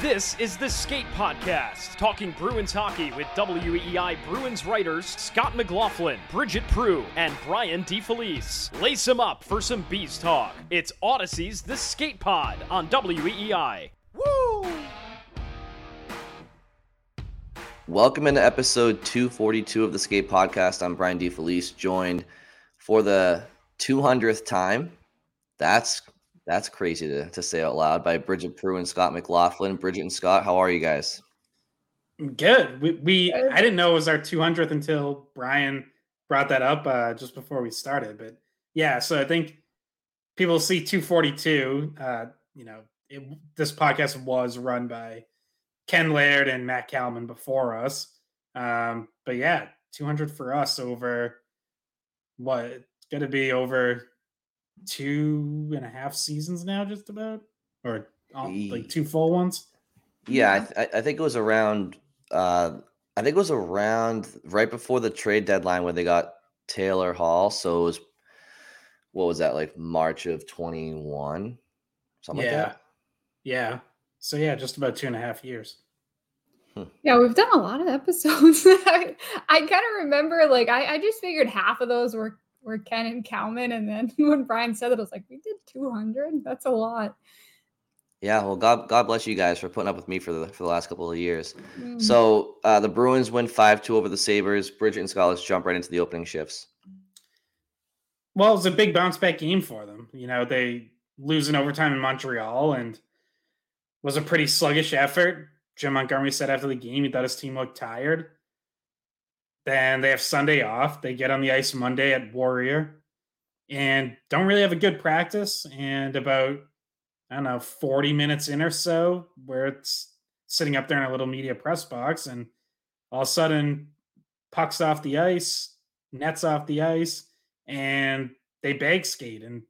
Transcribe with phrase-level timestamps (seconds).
[0.00, 6.66] This is the Skate Podcast, talking Bruins hockey with WEEI Bruins writers Scott McLaughlin, Bridgette
[6.68, 8.78] Proulx, and Brian DeFelice.
[8.82, 10.54] Lace them up for some Beast talk.
[10.68, 13.90] It's Audacy's The Skate Pod on WEEI.
[14.14, 14.72] Woo!
[17.86, 20.82] Welcome into episode 242 of the Skate Podcast.
[20.82, 22.24] I'm Brian DeFelice, joined
[22.78, 23.44] for the
[23.78, 24.90] 200th time.
[25.58, 26.02] That's
[26.46, 29.78] that's crazy to, to say out loud by Bridgette Proulx and Scott McLaughlin.
[29.78, 31.22] Bridgette and Scott, how are you guys?
[32.36, 32.80] Good.
[32.80, 35.86] We, we I didn't know it was our 200th until Brian
[36.28, 38.18] brought that up uh, just before we started.
[38.18, 38.36] But
[38.74, 39.56] yeah, so I think
[40.36, 41.94] people see 242.
[41.98, 43.22] Uh, you know, it,
[43.56, 45.24] this podcast was run by
[45.86, 48.08] Ken Laird and Matt Kalman before us.
[48.54, 51.40] Um, but yeah, 200 for us over
[52.36, 52.64] what?
[52.64, 54.08] It's going to be over
[54.86, 57.42] two and a half seasons now, just about,
[57.84, 59.66] or like two full ones.
[60.26, 61.96] Yeah, I, th- I think it was around.
[62.30, 62.78] Uh,
[63.16, 66.34] I think it was around right before the trade deadline when they got
[66.66, 67.50] Taylor Hall.
[67.50, 68.00] So it was
[69.12, 71.58] what was that like March of twenty one,
[72.22, 72.56] something yeah.
[72.56, 72.80] like that.
[73.44, 73.78] Yeah.
[74.18, 75.78] So yeah, just about two and a half years.
[77.02, 78.64] Yeah, we've done a lot of episodes.
[78.66, 79.14] I,
[79.48, 83.06] I kind of remember, like, I, I just figured half of those were were Ken
[83.06, 83.72] and Kalman.
[83.72, 86.42] And then when Brian said that, I was like, we did 200.
[86.44, 87.16] That's a lot.
[88.20, 90.62] Yeah, well, God, God bless you guys for putting up with me for the for
[90.62, 91.54] the last couple of years.
[91.78, 91.98] Mm-hmm.
[91.98, 94.70] So uh, the Bruins win five two over the Sabres.
[94.70, 96.68] Bridgette and Scott, let's jump right into the opening shifts.
[98.34, 100.08] Well, it was a big bounce back game for them.
[100.14, 102.98] You know, they lose in overtime in Montreal and
[104.02, 105.48] was a pretty sluggish effort.
[105.76, 108.30] Jim Montgomery said after the game he thought his team looked tired.
[109.66, 111.00] Then they have Sunday off.
[111.00, 113.02] They get on the ice Monday at Warrior
[113.70, 115.66] and don't really have a good practice.
[115.76, 116.58] And about,
[117.30, 120.12] I don't know, 40 minutes in or so, where it's
[120.46, 122.46] sitting up there in a little media press box, and
[123.10, 123.88] all of a sudden,
[124.52, 125.74] pucks off the ice,
[126.12, 127.24] nets off the ice,
[127.66, 128.30] and
[128.62, 129.62] they bag skate and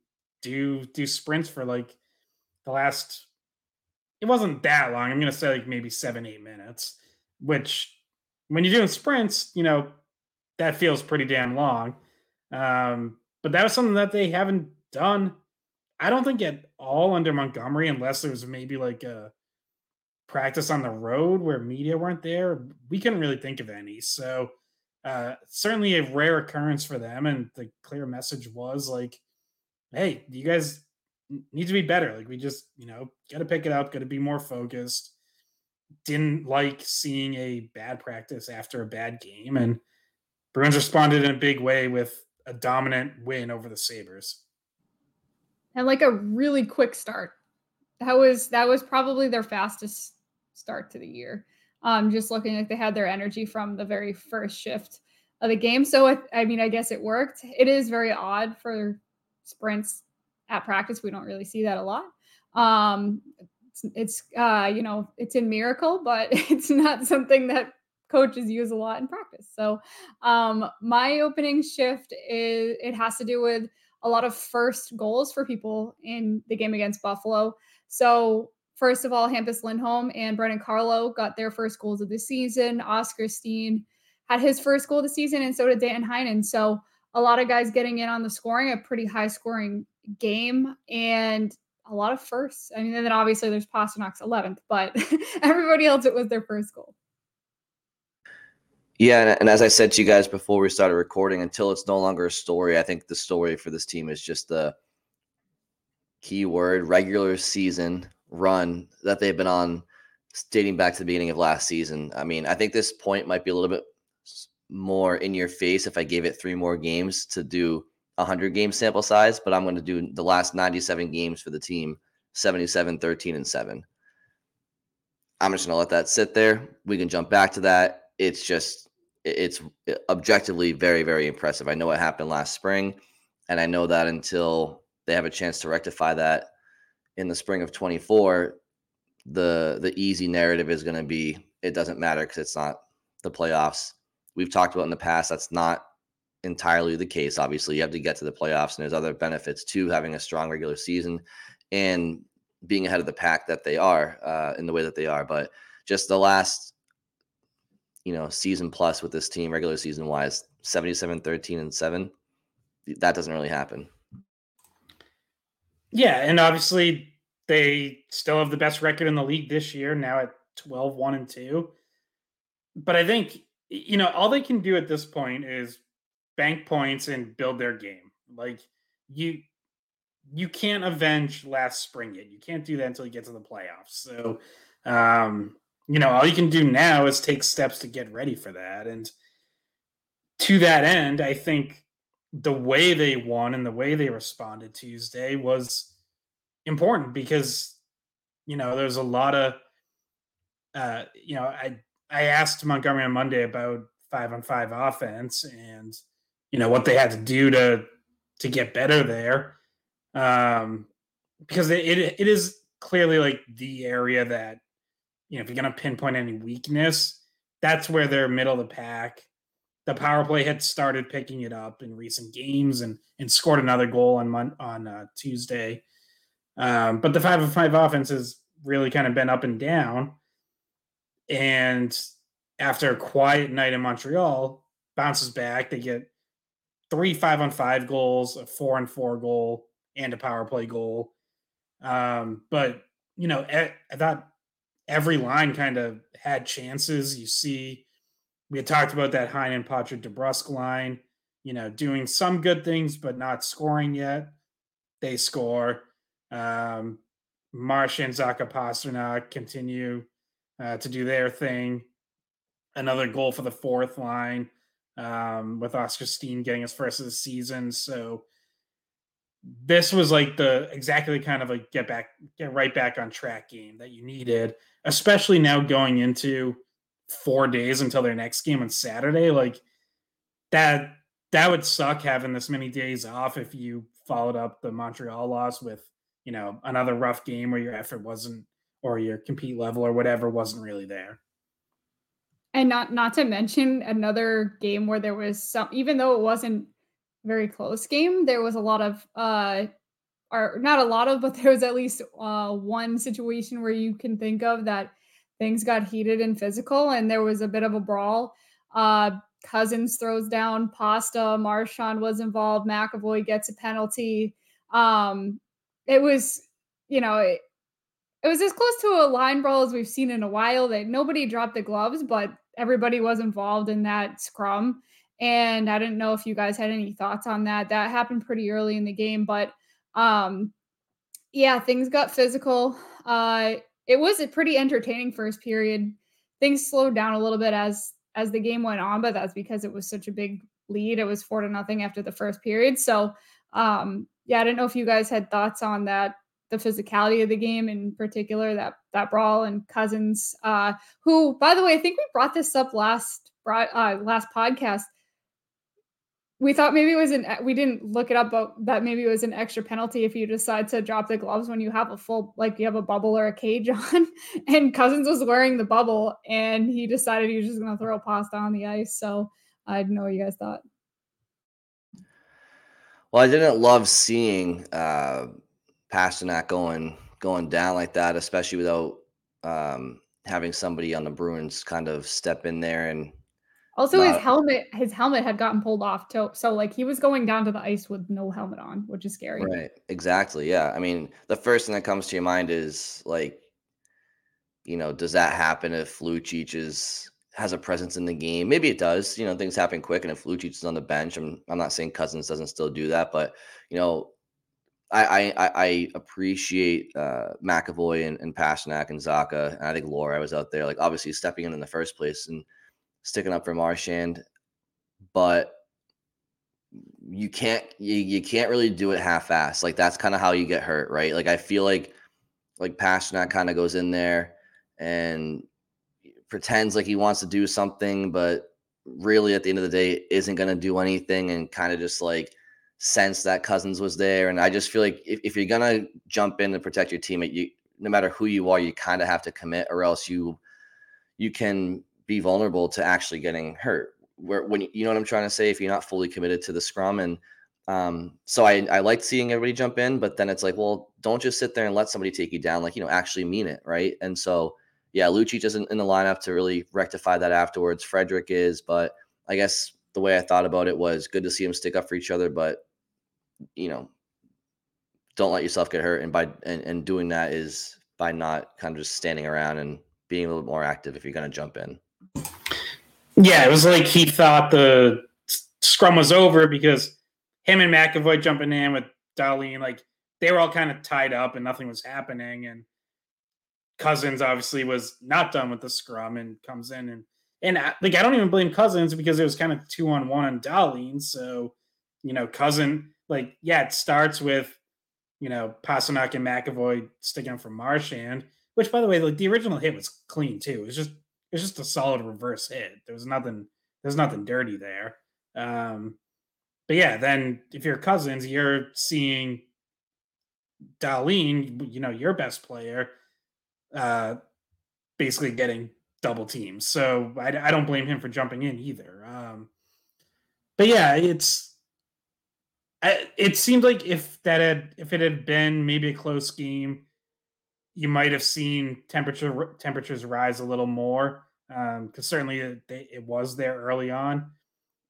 [0.43, 1.97] do do sprints for like
[2.67, 3.27] the last
[4.21, 5.11] it wasn't that long.
[5.11, 6.97] I'm gonna say like maybe seven, eight minutes,
[7.41, 7.94] which
[8.55, 9.89] when you're doing sprints, you know,
[10.59, 11.97] that feels pretty damn long.
[12.53, 15.35] Um, but that was something that they haven't done.
[15.99, 19.33] I don't think at all under Montgomery, unless there was maybe like a
[20.29, 22.63] practice on the road where media weren't there.
[22.91, 24.01] We couldn't really think of any.
[24.01, 24.51] So
[25.05, 27.27] uh, certainly a rare occurrence for them.
[27.27, 29.19] And the clear message was like,
[29.93, 30.81] hey, you guys
[31.53, 32.17] need to be better.
[32.17, 35.14] Like we just, you know, got to pick it up, got to be more focused
[36.05, 39.81] didn't like seeing a bad practice after a bad game, and
[40.53, 44.43] Bruins responded in a big way with a dominant win over the Sabres.
[45.75, 47.33] And like a really quick start.
[48.01, 50.15] That was that was probably their fastest
[50.55, 51.47] start to the year.
[51.83, 55.01] Um, just looking like they had their energy from the very first shift
[55.41, 55.85] of the game.
[55.85, 57.41] So I, I mean, I guess it worked.
[57.43, 58.99] It is very odd for
[59.43, 60.03] sprints
[60.49, 61.03] at practice.
[61.03, 62.05] We don't really see that a lot.
[62.55, 63.21] Um,
[63.83, 67.73] it's, it's uh, you know, it's a miracle, but it's not something that
[68.11, 69.49] coaches use a lot in practice.
[69.53, 69.81] So
[70.23, 73.65] um, my opening shift is it has to do with
[74.03, 77.55] a lot of first goals for people in the game against Buffalo.
[77.89, 82.19] So first of all, Hampus Lindholm and Brandon Carlo got their first goals of the
[82.19, 82.81] season.
[82.81, 83.85] Oskar Steen
[84.29, 86.45] had his first goal of the season, and so did Dan Heinen.
[86.45, 86.81] So
[87.15, 89.87] a lot of guys getting in on the scoring, a pretty high scoring
[90.19, 90.77] game.
[90.89, 91.55] And
[91.87, 92.71] a lot of firsts.
[92.77, 94.97] I mean, and then obviously there's Pastrnak's 11th, but
[95.43, 96.95] everybody else, it was their first goal.
[98.99, 101.99] Yeah, and as I said to you guys before we started recording, until it's no
[101.99, 104.75] longer a story, I think the story for this team is just the
[106.23, 109.83] keyword regular season run that they've been on
[110.51, 112.13] dating back to the beginning of last season.
[112.17, 113.85] I mean, I think this point might be a little bit
[114.71, 117.85] more in your face if I gave it three more games to do
[118.17, 121.61] 100 game sample size, but I'm going to do the last 97 games for the
[121.61, 121.97] team
[122.35, 123.83] 77, 13, and 7.
[125.41, 126.69] I'm just going to let that sit there.
[126.85, 128.05] We can jump back to that.
[128.19, 128.89] It's just,
[129.25, 129.61] it's
[130.09, 131.69] objectively very, very impressive.
[131.69, 132.95] I know what happened last spring,
[133.49, 136.47] and I know that until they have a chance to rectify that
[137.17, 138.57] in the spring of 24,
[139.27, 142.77] the the easy narrative is going to be it doesn't matter because it's not
[143.23, 143.93] the playoffs.
[144.37, 145.85] We've talked about in the past that's not
[146.45, 147.39] entirely the case.
[147.39, 150.21] Obviously, you have to get to the playoffs, and there's other benefits to having a
[150.21, 151.21] strong regular season
[151.73, 152.21] and
[152.67, 155.25] being ahead of the pack that they are uh, in the way that they are.
[155.25, 155.51] But
[155.87, 156.75] just the last,
[158.05, 162.11] you know, season plus with this team, regular season wise, 77, 13, and 7,
[162.99, 163.89] that doesn't really happen.
[165.91, 166.19] Yeah.
[166.19, 167.15] And obviously,
[167.47, 171.15] they still have the best record in the league this year, now at 12, 1
[171.15, 171.71] and 2.
[172.77, 173.39] But I think,
[173.69, 175.79] you know, all they can do at this point is
[176.37, 178.11] bank points and build their game.
[178.35, 178.61] Like
[179.13, 179.41] you
[180.33, 182.31] you can't avenge last spring yet.
[182.31, 183.91] You can't do that until you get to the playoffs.
[183.91, 184.39] So
[184.87, 188.53] um, you know, all you can do now is take steps to get ready for
[188.53, 188.87] that.
[188.87, 189.11] And
[190.41, 191.85] to that end, I think
[192.33, 195.93] the way they won and the way they responded Tuesday was
[196.67, 197.77] important because
[198.47, 199.55] you know there's a lot of
[200.75, 201.79] uh, you know I
[202.11, 205.95] I asked Montgomery on Monday about five on five offense and
[206.55, 207.85] you know what they had to do to
[208.39, 209.57] to get better there.
[210.15, 210.87] Um
[211.41, 214.59] because it, it, it is clearly like the area that
[215.29, 217.21] you know if you're going to pinpoint any weakness
[217.61, 219.21] that's where they're middle of the pack.
[219.87, 223.89] The power play had started picking it up in recent games and and scored another
[223.89, 225.83] goal on on uh, Tuesday.
[226.57, 230.13] Um but the 5 of 5 offense has really kind of been up and down.
[231.29, 231.99] And
[232.61, 234.65] after a quiet night in Montreal
[234.97, 236.09] bounces back they get
[236.95, 241.13] three five on five goals, a four on four goal, and a power play goal.
[241.83, 242.85] Um, but
[243.17, 244.29] you know, I thought
[244.87, 247.19] every line kind of had chances.
[247.19, 247.87] You see,
[248.49, 251.01] we had talked about that Heinen Frederic DeBrusk line,
[251.43, 254.29] you know, doing some good things but not scoring yet.
[255.01, 255.83] They score.
[256.31, 256.99] Um,
[257.53, 260.05] Marchand Zacha Pastrnak continue
[260.63, 261.83] uh, to do their thing.
[262.77, 264.49] Another goal for the fourth line
[264.97, 267.73] um, with Oskar Steen getting his first of the season.
[267.73, 268.25] So
[269.65, 273.51] this was like the exactly kind of like get back, get right back on track
[273.51, 274.55] game that you needed,
[274.85, 276.57] especially now going into
[277.09, 279.31] four days until their next game on Saturday.
[279.31, 279.61] Like
[280.53, 280.97] that,
[281.33, 285.61] that would suck having this many days off if you followed up the Montreal loss
[285.61, 285.83] with,
[286.25, 288.47] you know, another rough game where your effort wasn't
[288.83, 291.21] or your compete level or whatever wasn't really there.
[292.55, 296.67] And not not to mention another game where there was some even though it wasn't
[297.25, 299.67] very close game, there was a lot of uh
[300.31, 303.97] or not a lot of, but there was at least uh one situation where you
[303.97, 304.93] can think of that
[305.41, 308.33] things got heated and physical and there was a bit of a brawl.
[308.73, 309.11] Uh
[309.45, 314.33] Cozens throws down Pasta, Marchand was involved, McAvoy gets a penalty.
[314.73, 315.41] Um
[315.87, 316.41] it was,
[316.89, 317.41] you know, it,
[318.23, 320.87] it was as close to a line brawl as we've seen in a while that
[320.87, 324.83] nobody dropped the gloves, but everybody was involved in that scrum.
[325.21, 327.69] And I didn't know if you guys had any thoughts on that.
[327.69, 329.53] That happened pretty early in the game, but
[329.95, 330.53] um
[331.33, 332.77] yeah, things got physical.
[333.07, 333.55] Uh
[333.87, 335.93] it was a pretty entertaining first period.
[336.41, 339.65] Things slowed down a little bit as as the game went on, but that's because
[339.65, 340.99] it was such a big lead.
[340.99, 342.79] It was four to nothing after the first period.
[342.79, 343.15] So
[343.53, 346.17] um yeah, I didn't know if you guys had thoughts on that
[346.51, 350.73] the physicality of the game in particular that that brawl and Cozens uh
[351.03, 354.83] who by the way I think we brought this up last uh, last podcast.
[356.41, 359.09] We thought maybe it was an we didn't look it up but that maybe it
[359.09, 361.97] was an extra penalty if you decide to drop the gloves when you have a
[361.97, 364.07] full like you have a bubble or a cage on.
[364.49, 367.99] And Cozens was wearing the bubble and he decided he was just going to throw
[367.99, 368.99] pasta on the ice.
[368.99, 369.31] So
[369.67, 370.61] i didn't know what you guys thought.
[373.13, 375.29] Well i didn't love seeing uh
[375.95, 378.97] Pastrnak going going down like that, especially without
[379.45, 383.13] um, having somebody on the Bruins kind of step in there and
[383.77, 384.15] also not...
[384.15, 386.31] his helmet his helmet had gotten pulled off too.
[386.33, 389.15] So like he was going down to the ice with no helmet on, which is
[389.15, 389.45] scary.
[389.45, 389.71] Right.
[389.89, 390.51] Exactly.
[390.51, 390.73] Yeah.
[390.75, 393.39] I mean, the first thing that comes to your mind is like,
[394.65, 398.49] you know, does that happen if Lucic is has a presence in the game?
[398.49, 399.19] Maybe it does.
[399.19, 401.73] You know, things happen quick, and if Lucic is on the bench, I'm I'm not
[401.73, 403.35] saying Cozens doesn't still do that, but
[403.71, 404.14] you know,
[404.91, 410.21] I, I, I appreciate uh, McAvoy and, and Pastrnak and Zacha, and I think Lohrei
[410.21, 412.45] was out there, like obviously stepping in in the first place and
[413.03, 414.23] sticking up for Marchand.
[415.13, 415.53] But
[417.09, 419.63] you can't you, you can't really do it half fast.
[419.63, 421.15] Like that's kind of how you get hurt, right?
[421.15, 421.93] Like I feel like
[422.59, 424.35] like Pastrnak kind of goes in there
[424.79, 425.43] and
[426.29, 428.51] pretends like he wants to do something, but
[428.87, 431.79] really at the end of the day isn't going to do anything and kind of
[431.79, 432.35] just like
[432.79, 434.29] sense that Cozens was there.
[434.29, 437.33] And I just feel like if, if you're to jump in and protect your teammate,
[437.33, 440.39] you no matter who you are, you kind of have to commit or else you
[441.19, 443.95] you can be vulnerable to actually getting hurt.
[444.17, 446.53] Where when you know what I'm trying to say, if you're not fully committed to
[446.53, 447.19] the scrum and
[447.67, 451.23] um, so I, I like seeing everybody jump in, but then it's like, well, don't
[451.23, 452.63] just sit there and let somebody take you down.
[452.63, 453.61] Like, you know, actually mean it.
[453.65, 453.95] Right.
[454.03, 454.57] And so,
[454.93, 457.83] yeah, Lucic isn't in the lineup to really rectify that afterwards.
[457.83, 458.93] Frederic is, but
[459.29, 461.89] I guess the way I thought about it was good to see them stick up
[461.89, 462.59] for each other, but
[463.57, 463.89] you know,
[465.17, 466.03] don't let yourself get hurt.
[466.03, 469.79] And by and, and doing that is by not kind of just standing around and
[470.09, 471.79] being a little more active if you're going to jump in.
[473.17, 475.03] Yeah, it was like he thought the
[475.61, 476.97] scrum was over because
[477.45, 478.85] him and McAvoy jumping in with
[479.17, 479.83] Dahlin, like
[480.21, 482.47] they were all kind of tied up and nothing was happening.
[482.47, 482.65] And
[483.79, 487.05] Cozens obviously was not done with the scrum and comes in and
[487.45, 490.25] and like I don't even blame Cozens because it was kind of two on one
[490.25, 491.01] on Dahlin.
[491.01, 491.55] So
[492.03, 494.53] you know, Cousin like yeah, it starts with
[495.21, 498.25] you know Pastrnak and McAvoy sticking for Marchand,
[498.55, 500.63] which by the way, like the original hit was clean too.
[500.63, 500.97] It was just it
[501.33, 502.73] was just a solid reverse hit.
[502.87, 503.47] There was nothing
[503.83, 504.97] there's nothing dirty there.
[505.37, 505.97] Um,
[506.67, 509.43] but yeah, then if you're Cozens, you're seeing
[510.81, 512.89] Dahlin, you know, your best player,
[513.75, 514.15] uh,
[514.97, 515.69] basically getting
[516.05, 516.69] double teams.
[516.69, 519.03] So I, I don't blame him for jumping in either.
[519.07, 519.49] Um,
[520.59, 521.55] but yeah, it's
[522.83, 526.85] I, it seemed like if that had if it had been maybe a close game,
[527.75, 533.05] you might have seen temperature temperatures rise a little more because um, certainly it, it
[533.07, 534.31] was there early on.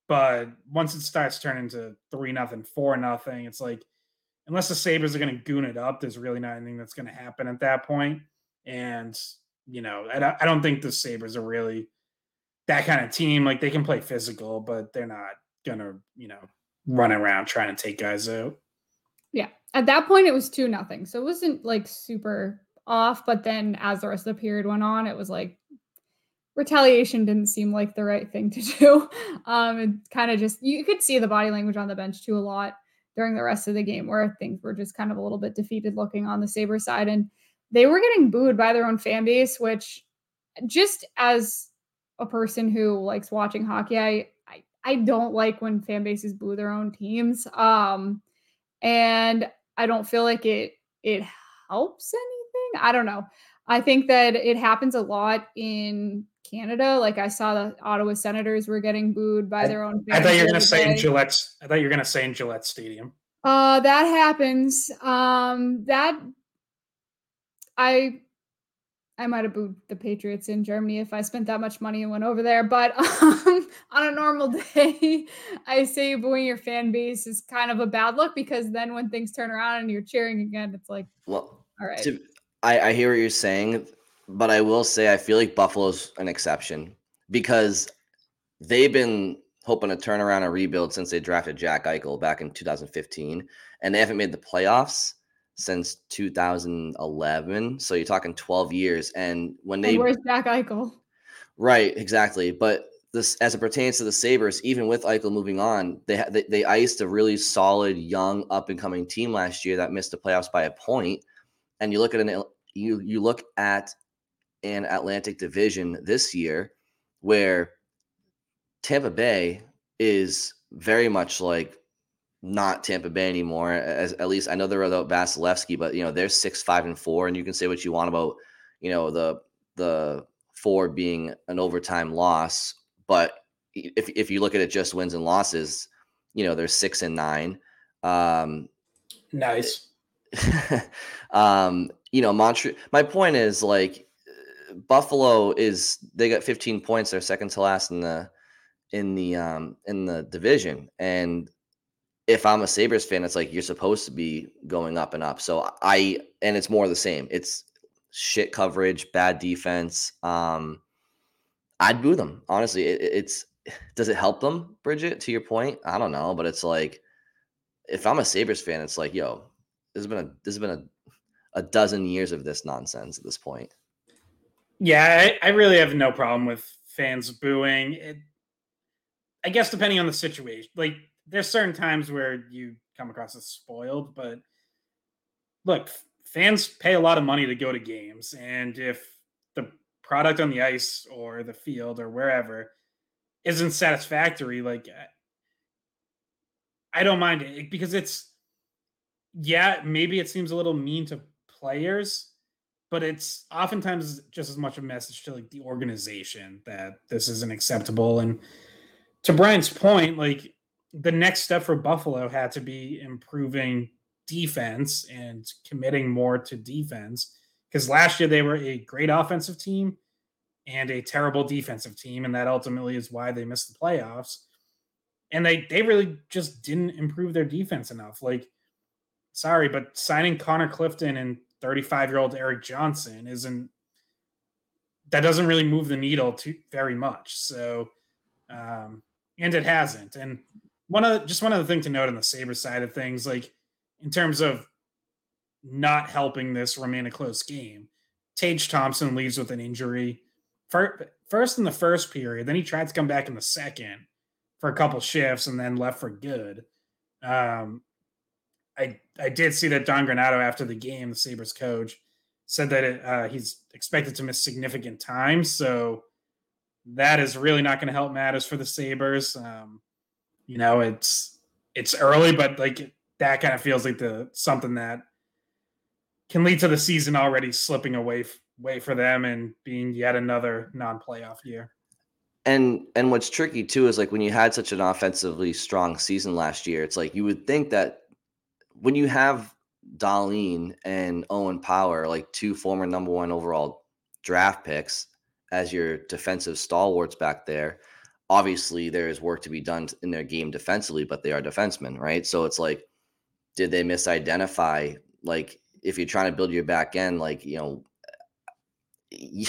[0.09, 3.85] But once it starts turning to three nothing, four nothing, it's like
[4.49, 7.06] unless the Sabres are going to goon it up, there's really not anything that's going
[7.06, 8.23] to happen at that point.
[8.66, 9.16] And
[9.66, 11.88] you know, I, I don't think the Sabres are really
[12.66, 13.44] that kind of team.
[13.44, 15.33] Like they can play physical, but they're not
[15.66, 16.40] gonna, you know,
[16.87, 18.59] run around trying to take guys out.
[19.33, 19.49] Yeah.
[19.73, 21.06] At that point it was two nothing.
[21.06, 24.83] So it wasn't like super off, but then as the rest of the period went
[24.83, 25.59] on, it was like
[26.56, 29.09] retaliation didn't seem like the right thing to do.
[29.47, 32.37] Um, and kind of just you could see the body language on the bench too
[32.37, 32.75] a lot
[33.16, 35.54] during the rest of the game where things were just kind of a little bit
[35.54, 37.09] defeated looking on the Sabre side.
[37.09, 37.30] And
[37.71, 40.04] they were getting booed by their own fan base, which
[40.66, 41.68] just as
[42.18, 46.56] a person who likes watching hockey, I I, I don't like when fan bases boo
[46.56, 47.47] their own teams.
[47.52, 48.23] Um,
[48.83, 51.23] and I don't feel like it it
[51.68, 52.87] helps anything.
[52.87, 53.26] I don't know.
[53.66, 56.99] I think that it happens a lot in Canada.
[56.99, 60.04] Like I saw the Ottawa Senators were getting booed by their own.
[60.12, 61.42] I thought you were going to say in Gillette.
[61.62, 63.12] I thought you were going to say in Gillette Stadium.
[63.42, 64.90] Uh, that happens.
[65.00, 66.18] Um, that
[67.76, 68.20] I
[69.16, 72.10] I might have booed the Patriots in Germany if I spent that much money and
[72.10, 72.64] went over there.
[72.64, 75.26] But um, on a normal day,
[75.66, 79.08] I say booing your fan base is kind of a bad look because then when
[79.10, 82.02] things turn around and you're cheering again, it's like, well, all right.
[82.02, 82.18] To,
[82.64, 83.86] I, I hear what you're saying,
[84.26, 86.94] but I will say I feel like Buffalo's an exception
[87.30, 87.88] because
[88.60, 92.50] they've been hoping to turn around a rebuild since they drafted Jack Eichel back in
[92.50, 93.48] 2015,
[93.82, 95.14] and they haven't made the playoffs
[95.56, 97.80] since 2011.
[97.80, 99.11] So you're talking 12 years.
[99.12, 100.92] And when they and where's Jack Eichel?
[101.56, 102.50] Right, exactly.
[102.50, 106.44] But this, as it pertains to the Sabres, even with Eichel moving on, they they,
[106.49, 110.16] they iced a really solid, young, up and coming team last year that missed the
[110.16, 111.25] playoffs by a point.
[111.80, 112.42] And you look at an
[112.75, 113.90] you you look at
[114.64, 116.73] an Atlantic Division this year
[117.20, 117.70] where
[118.82, 119.62] Tampa Bay
[119.99, 121.76] is very much like
[122.44, 123.72] not Tampa Bay anymore.
[123.72, 126.98] As at least I know they're without Vasilevskiy, but you know they're six, five, and
[126.98, 128.36] four, and you can say what you want about
[128.80, 129.40] you know the
[129.76, 132.74] the four being an overtime loss,
[133.06, 135.88] but if if you look at it just wins and losses,
[136.34, 137.58] you know they're six and nine.
[138.02, 138.68] Um,
[139.32, 139.88] nice.
[141.30, 142.76] um, you know, Montreal.
[142.92, 144.06] My point is like
[144.86, 147.10] Buffalo is they got 15 points.
[147.10, 148.28] They're second to last in the
[148.92, 151.50] in the um in the division, and
[152.26, 155.40] if I'm a Sabres fan, it's like you're supposed to be going up and up.
[155.40, 157.28] So I and it's more the same.
[157.30, 157.64] It's
[158.10, 160.12] shit coverage, bad defense.
[160.22, 160.80] Um,
[161.80, 162.84] I'd boo them honestly.
[162.84, 163.46] It, it's
[163.94, 165.20] does it help them, Bridgette?
[165.20, 167.00] To your point, I don't know, but it's like
[167.88, 169.44] if I'm a Sabres fan, it's like yo,
[169.94, 170.82] this has been a this has been a
[171.56, 173.72] a dozen years of this nonsense at this point.
[174.80, 177.94] Yeah, I, I really have no problem with fans booing.
[177.94, 178.16] It,
[179.44, 183.46] I guess depending on the situation, like there's certain times where you come across as
[183.46, 184.40] spoiled, but
[185.64, 185.90] look,
[186.24, 189.10] fans pay a lot of money to go to games, and if
[189.54, 189.70] the
[190.02, 192.70] product on the ice or the field or wherever
[193.44, 194.88] isn't satisfactory, like
[196.92, 198.30] I don't mind it because it's
[199.40, 202.30] yeah, maybe it seems a little mean to players,
[202.90, 207.50] but it's oftentimes just as much a message to like the organization that this isn't
[207.50, 208.20] acceptable.
[208.20, 208.38] And
[209.24, 210.53] to Brian's point, like
[211.00, 213.90] the next step for Buffalo had to be improving
[214.26, 217.36] defense and committing more to defense
[217.68, 219.96] because last year they were a great offensive team
[220.66, 224.38] and a terrible defensive team, and that ultimately is why they missed the playoffs.
[225.32, 228.22] And they they really just didn't improve their defense enough.
[228.22, 228.46] Like,
[229.32, 233.68] sorry, but signing Connor Clifton and 35 year old Erik Johnson isn't
[235.10, 237.36] that doesn't really move the needle too very much.
[237.36, 237.88] So,
[238.48, 239.02] um,
[239.38, 240.16] and it hasn't.
[240.16, 240.38] And
[240.94, 243.52] one just one other thing to note on the Sabre side of things, like
[244.00, 244.68] in terms of
[245.64, 247.88] not helping this remain a close game.
[248.36, 250.22] Tage Thompson leaves with an injury.
[250.68, 254.06] First in the first period, then he tried to come back in the second
[254.60, 256.64] for a couple shifts and then left for good.
[257.24, 257.82] Um,
[258.78, 261.96] I I did see that Don Granato after the game, the Sabres coach,
[262.46, 265.42] said that it, uh, he's expected to miss significant time.
[265.42, 266.04] So
[266.94, 269.34] that is really not going to help matters for the Sabres.
[269.34, 269.80] Um,
[270.46, 271.38] you know, it's
[271.74, 275.00] it's early, but like that kind of feels like the something that
[276.28, 278.24] can lead to the season already slipping away
[278.60, 281.70] way for them and being yet another non-playoff year.
[282.46, 286.36] And and what's tricky too is like when you had such an offensively strong season
[286.36, 288.02] last year, it's like you would think that
[288.80, 289.54] when you have
[289.96, 293.84] Dahlin and Owen Power, like two former number one overall
[294.22, 295.06] draft picks,
[295.52, 297.78] as your defensive stalwarts back there,
[298.30, 301.98] obviously there is work to be done in their game defensively, but they are defensemen,
[301.98, 302.26] right?
[302.26, 302.84] So it's like,
[303.56, 304.96] did they misidentify?
[305.22, 307.84] Like, if you're trying to build your back end, like, you know,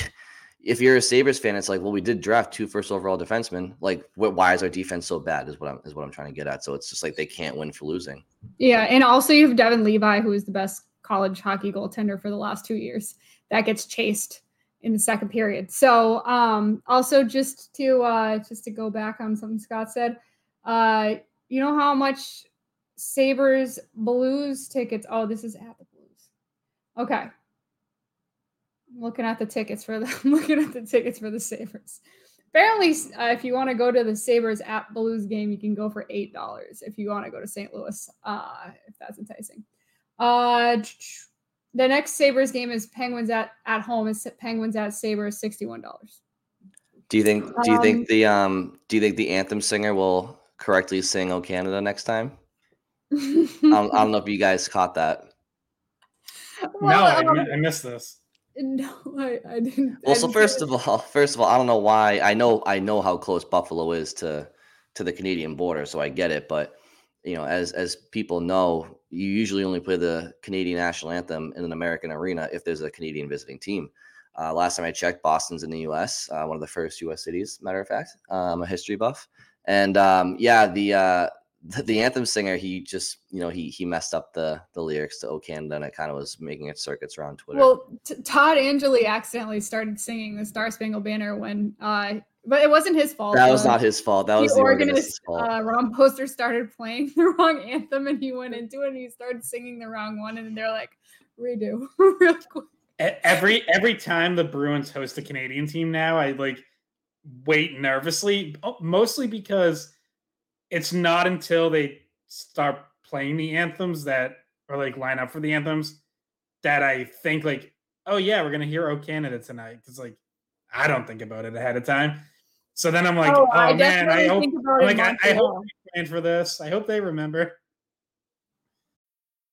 [0.65, 3.75] if you're a Sabres fan, it's like, well, we did draft two first overall defensemen.
[3.81, 5.47] Like, why is our defense so bad?
[5.47, 6.63] Is what I'm is what I'm trying to get at.
[6.63, 8.23] So it's just like they can't win for losing.
[8.57, 12.31] Yeah, and also you have Devon Levi, who is the best college hockey goaltender for
[12.31, 13.15] the last two years.
[13.51, 14.41] That gets chased
[14.85, 15.71] in the second period.
[15.71, 20.17] So um, also just to uh, just to go back on something Scott said,
[20.63, 21.15] uh,
[21.49, 22.45] you know how much
[22.95, 25.05] Sabres Blues tickets?
[25.09, 26.29] Oh, this is at the Blues.
[26.99, 27.15] Okay.
[27.15, 32.01] I'm looking at the tickets for the I'm looking at the tickets for the Sabres.
[32.49, 35.73] Apparently, uh, if you want to go to the Sabres at Blues game, you can
[35.73, 36.83] go for eight dollars.
[36.85, 37.73] If you want to go to St.
[37.73, 39.63] Louis, uh, if that's enticing.
[40.19, 40.77] Uh,
[41.75, 44.07] the next Sabres game is Penguins at at home.
[44.07, 46.21] Is Penguins at Sabres sixty one dollars.
[47.09, 47.45] Do you think?
[47.63, 48.79] Do you um, think the um?
[48.87, 52.31] Do you think the anthem singer will correctly sing "O Canada" next time?
[53.13, 55.25] I, don't, I, don't, know if you guys caught that.
[56.81, 58.21] Well, no, um, I, I, missed this.
[58.55, 59.97] No, I, I didn't.
[60.03, 62.21] Well, so first of all, first of all, I don't know why.
[62.21, 64.47] I know I know how close Buffalo is to
[64.95, 66.47] to the Canadian border, so I get it.
[66.47, 66.75] But
[67.25, 71.65] you know, as as people know, you usually only play the Canadian national anthem in
[71.65, 73.89] an American arena if there's a Canadian visiting team.
[74.37, 77.23] Uh, last time I checked, Boston's in the U.S., uh, one of the first U.S.
[77.23, 77.59] cities.
[77.61, 79.27] Matter of fact, I'm a history buff,
[79.65, 81.29] and um, yeah, the, uh,
[81.67, 85.19] the, the anthem singer, he just you know he he messed up the the lyrics
[85.19, 87.59] to "O Canada," and it kind of was making its circuits around Twitter.
[87.59, 92.69] Well, t- Todd Angilly accidentally started singing the Star Spangled Banner when uh, but it
[92.69, 93.35] wasn't his fault.
[93.35, 94.27] That was not his fault.
[94.27, 95.21] That was the, organist.
[95.25, 95.49] fault.
[95.49, 99.09] Uh, Ron Poster started playing the wrong anthem, and he went into it and he
[99.09, 100.91] started singing the wrong one, and they're like,
[101.39, 102.65] redo real quick.
[102.97, 106.63] Every every time the Bruins host a Canadian team now, I like
[107.45, 109.94] wait nervously, oh, mostly because
[110.69, 115.53] it's not until they start playing the anthems that or like line up for the
[115.53, 116.01] anthems
[116.63, 117.73] that I think like,
[118.05, 119.79] oh yeah, we're gonna hear "O Canada" tonight.
[119.85, 120.17] Cause like
[120.73, 122.19] I don't think about it ahead of time.
[122.73, 124.43] So then I'm like, oh, oh I man, I hope,
[124.81, 126.59] like, I, I hope they plan for this.
[126.59, 127.53] I hope they remember.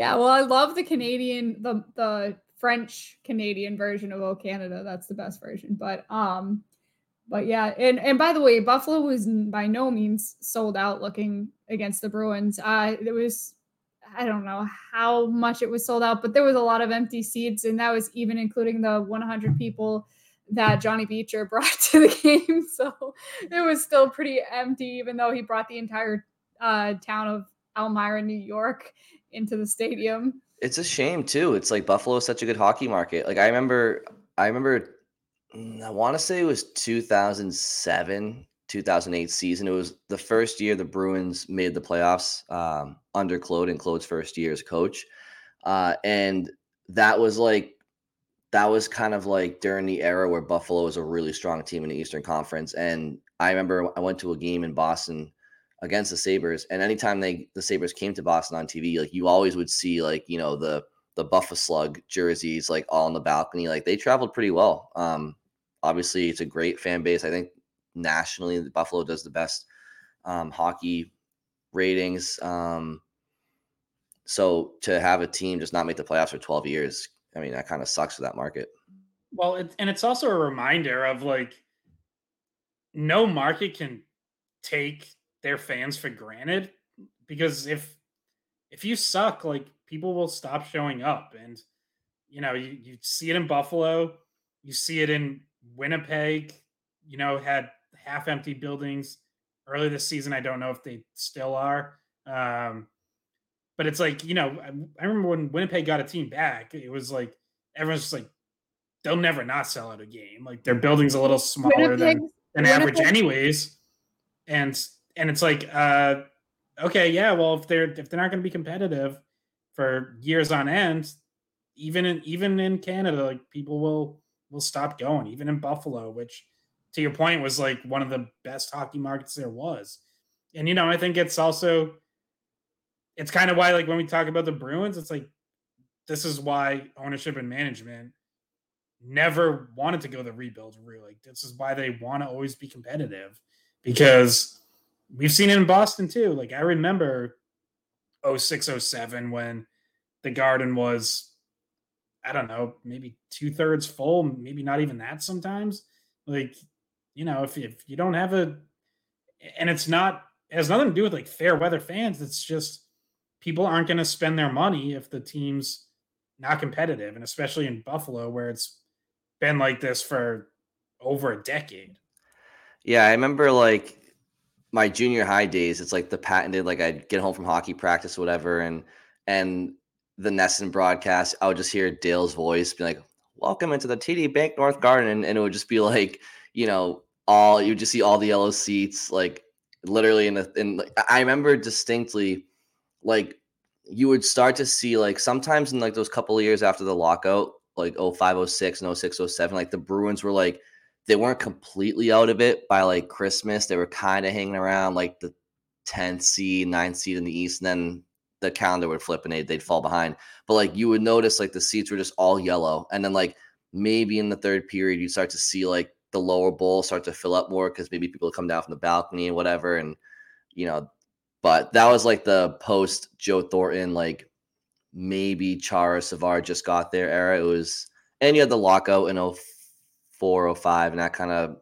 [0.00, 4.80] Yeah, well, I love the Canadian, the the French Canadian version of O Canada.
[4.82, 5.76] That's the best version.
[5.78, 6.64] But um,
[7.28, 11.50] but yeah, and and by the way, Buffalo was by no means sold out looking
[11.68, 12.58] against the Bruins.
[12.58, 13.52] Uh, it was
[14.16, 16.90] I don't know how much it was sold out, but there was a lot of
[16.90, 20.08] empty seats, and that was even including the 100 people
[20.50, 22.66] that Johnny Beecher brought to the game.
[22.74, 26.24] So it was still pretty empty, even though he brought the entire
[26.58, 27.44] uh, town of
[27.76, 28.94] Elmira, New York,
[29.32, 30.40] into the stadium.
[30.62, 31.54] It's a shame too.
[31.54, 33.26] It's like Buffalo is such a good hockey market.
[33.26, 34.04] Like I remember,
[34.36, 34.96] I remember,
[35.54, 39.68] mm, I want to say it was 2007, 2008 season.
[39.68, 44.06] It was the first year the Bruins made the playoffs um, under Claude and Claude's
[44.06, 45.06] first year as coach,
[45.64, 46.50] uh, and
[46.90, 47.74] that was like
[48.52, 51.84] that was kind of like during the era where Buffalo was a really strong team
[51.84, 52.74] in the Eastern Conference.
[52.74, 55.30] And I remember I went to a game in Boston
[55.82, 59.28] against the Sabres, and anytime they the Sabres came to Boston on TV, like you
[59.28, 60.82] always would see like you know the
[61.16, 63.68] the Buffalo Slug jerseys like all on the balcony.
[63.68, 64.90] Like they traveled pretty well.
[64.96, 65.36] Um,
[65.82, 67.24] obviously, it's a great fan base.
[67.24, 67.48] I think
[67.94, 69.66] nationally, Buffalo does the best
[70.24, 71.12] um, hockey
[71.72, 72.38] ratings.
[72.42, 73.00] Um,
[74.26, 77.52] so to have a team just not make the playoffs for 12 years, I mean,
[77.52, 78.68] that kind of sucks for that market.
[79.32, 81.62] Well, it, and it's also a reminder of like
[82.94, 84.02] no market can
[84.62, 85.08] take
[85.42, 86.70] their fans for granted
[87.26, 87.96] because if
[88.70, 91.60] if you suck, like people will stop showing up, and
[92.28, 94.14] you know you, you see it in Buffalo,
[94.62, 95.40] you see it in
[95.76, 96.52] Winnipeg.
[97.06, 97.70] You know, had
[98.04, 99.18] half empty buildings
[99.66, 100.32] early this season.
[100.32, 101.98] I don't know if they still are.
[102.26, 102.86] Um,
[103.76, 104.68] but it's like, you know, I,
[105.00, 107.34] I, remember when Winnipeg got a team back, it was like
[107.74, 108.28] everyone's just like,
[109.02, 110.44] they'll never not sell out a game.
[110.44, 113.78] Like their building's a little smaller Winnipeg, than, than average, anyways.
[114.46, 114.78] And
[115.20, 116.22] and it's like, uh,
[116.82, 119.20] okay, yeah, well, if they're if they're not going to be competitive
[119.74, 121.12] for years on end,
[121.76, 125.26] even in even in Canada, like people will will stop going.
[125.26, 126.46] Even in Buffalo, which
[126.94, 129.98] to your point was like one of the best hockey markets there was.
[130.54, 131.96] And you know, I think it's also
[133.14, 135.28] it's kind of why like when we talk about the Bruins, it's like
[136.08, 138.12] this is why ownership and management
[139.06, 141.02] never wanted to go the rebuild route.
[141.02, 143.38] Like This is why they want to always be competitive
[143.84, 144.60] because
[145.14, 146.32] we've seen it in Boston too.
[146.32, 147.36] Like I remember
[148.24, 149.66] 0607 when
[150.22, 151.26] the garden was
[152.22, 155.84] I don't know, maybe two thirds full, maybe not even that sometimes.
[156.26, 156.54] Like,
[157.14, 158.56] you know, if, if you don't have a
[159.58, 162.84] and it's not it has nothing to do with like fair weather fans, it's just
[163.40, 165.86] people aren't going to spend their money if the team's
[166.38, 168.80] not competitive, and especially in Buffalo where it's
[169.40, 170.48] been like this for
[171.00, 171.96] over a decade.
[172.84, 173.99] Yeah, I remember like
[174.72, 175.80] my junior high days.
[175.80, 178.84] It's like the patented like I'd get home from hockey practice, whatever, and
[179.26, 179.74] and
[180.18, 183.02] the NESN broadcast, I would just hear Dale's voice be like,
[183.36, 186.20] "Welcome into the TD Banknorth Garden," and it would just be like,
[186.52, 189.42] you know, all you would just see all the yellow seats, like
[189.84, 190.76] literally in the in.
[190.76, 192.46] like, I remember distinctly
[193.02, 193.38] like
[193.84, 196.94] you would start to see like sometimes in like those couple of years after the
[196.94, 200.60] lockout, like 0506 and 0607, like the Bruins were like
[201.06, 203.66] they weren't completely out of it by like Christmas.
[203.66, 205.34] They were kind of hanging around like the
[205.88, 208.02] 10th seed, 9th seed in the East, and then
[208.40, 210.16] the calendar would flip and they'd, they'd fall behind.
[210.46, 212.86] But like you would notice like the seats were just all yellow.
[212.92, 213.36] And then like
[213.72, 217.12] maybe in the third period, you start to see like the lower bowl start to
[217.12, 219.76] fill up more because maybe people come down from the balcony and whatever.
[219.76, 219.96] And,
[220.52, 220.88] you know,
[221.42, 224.28] but that was like the post Joe Thornton, like
[224.92, 227.38] maybe Chara Savard just got there era.
[227.38, 227.86] It was,
[228.20, 229.34] and you had the lockout in 04,
[230.20, 231.56] 05, and that kind of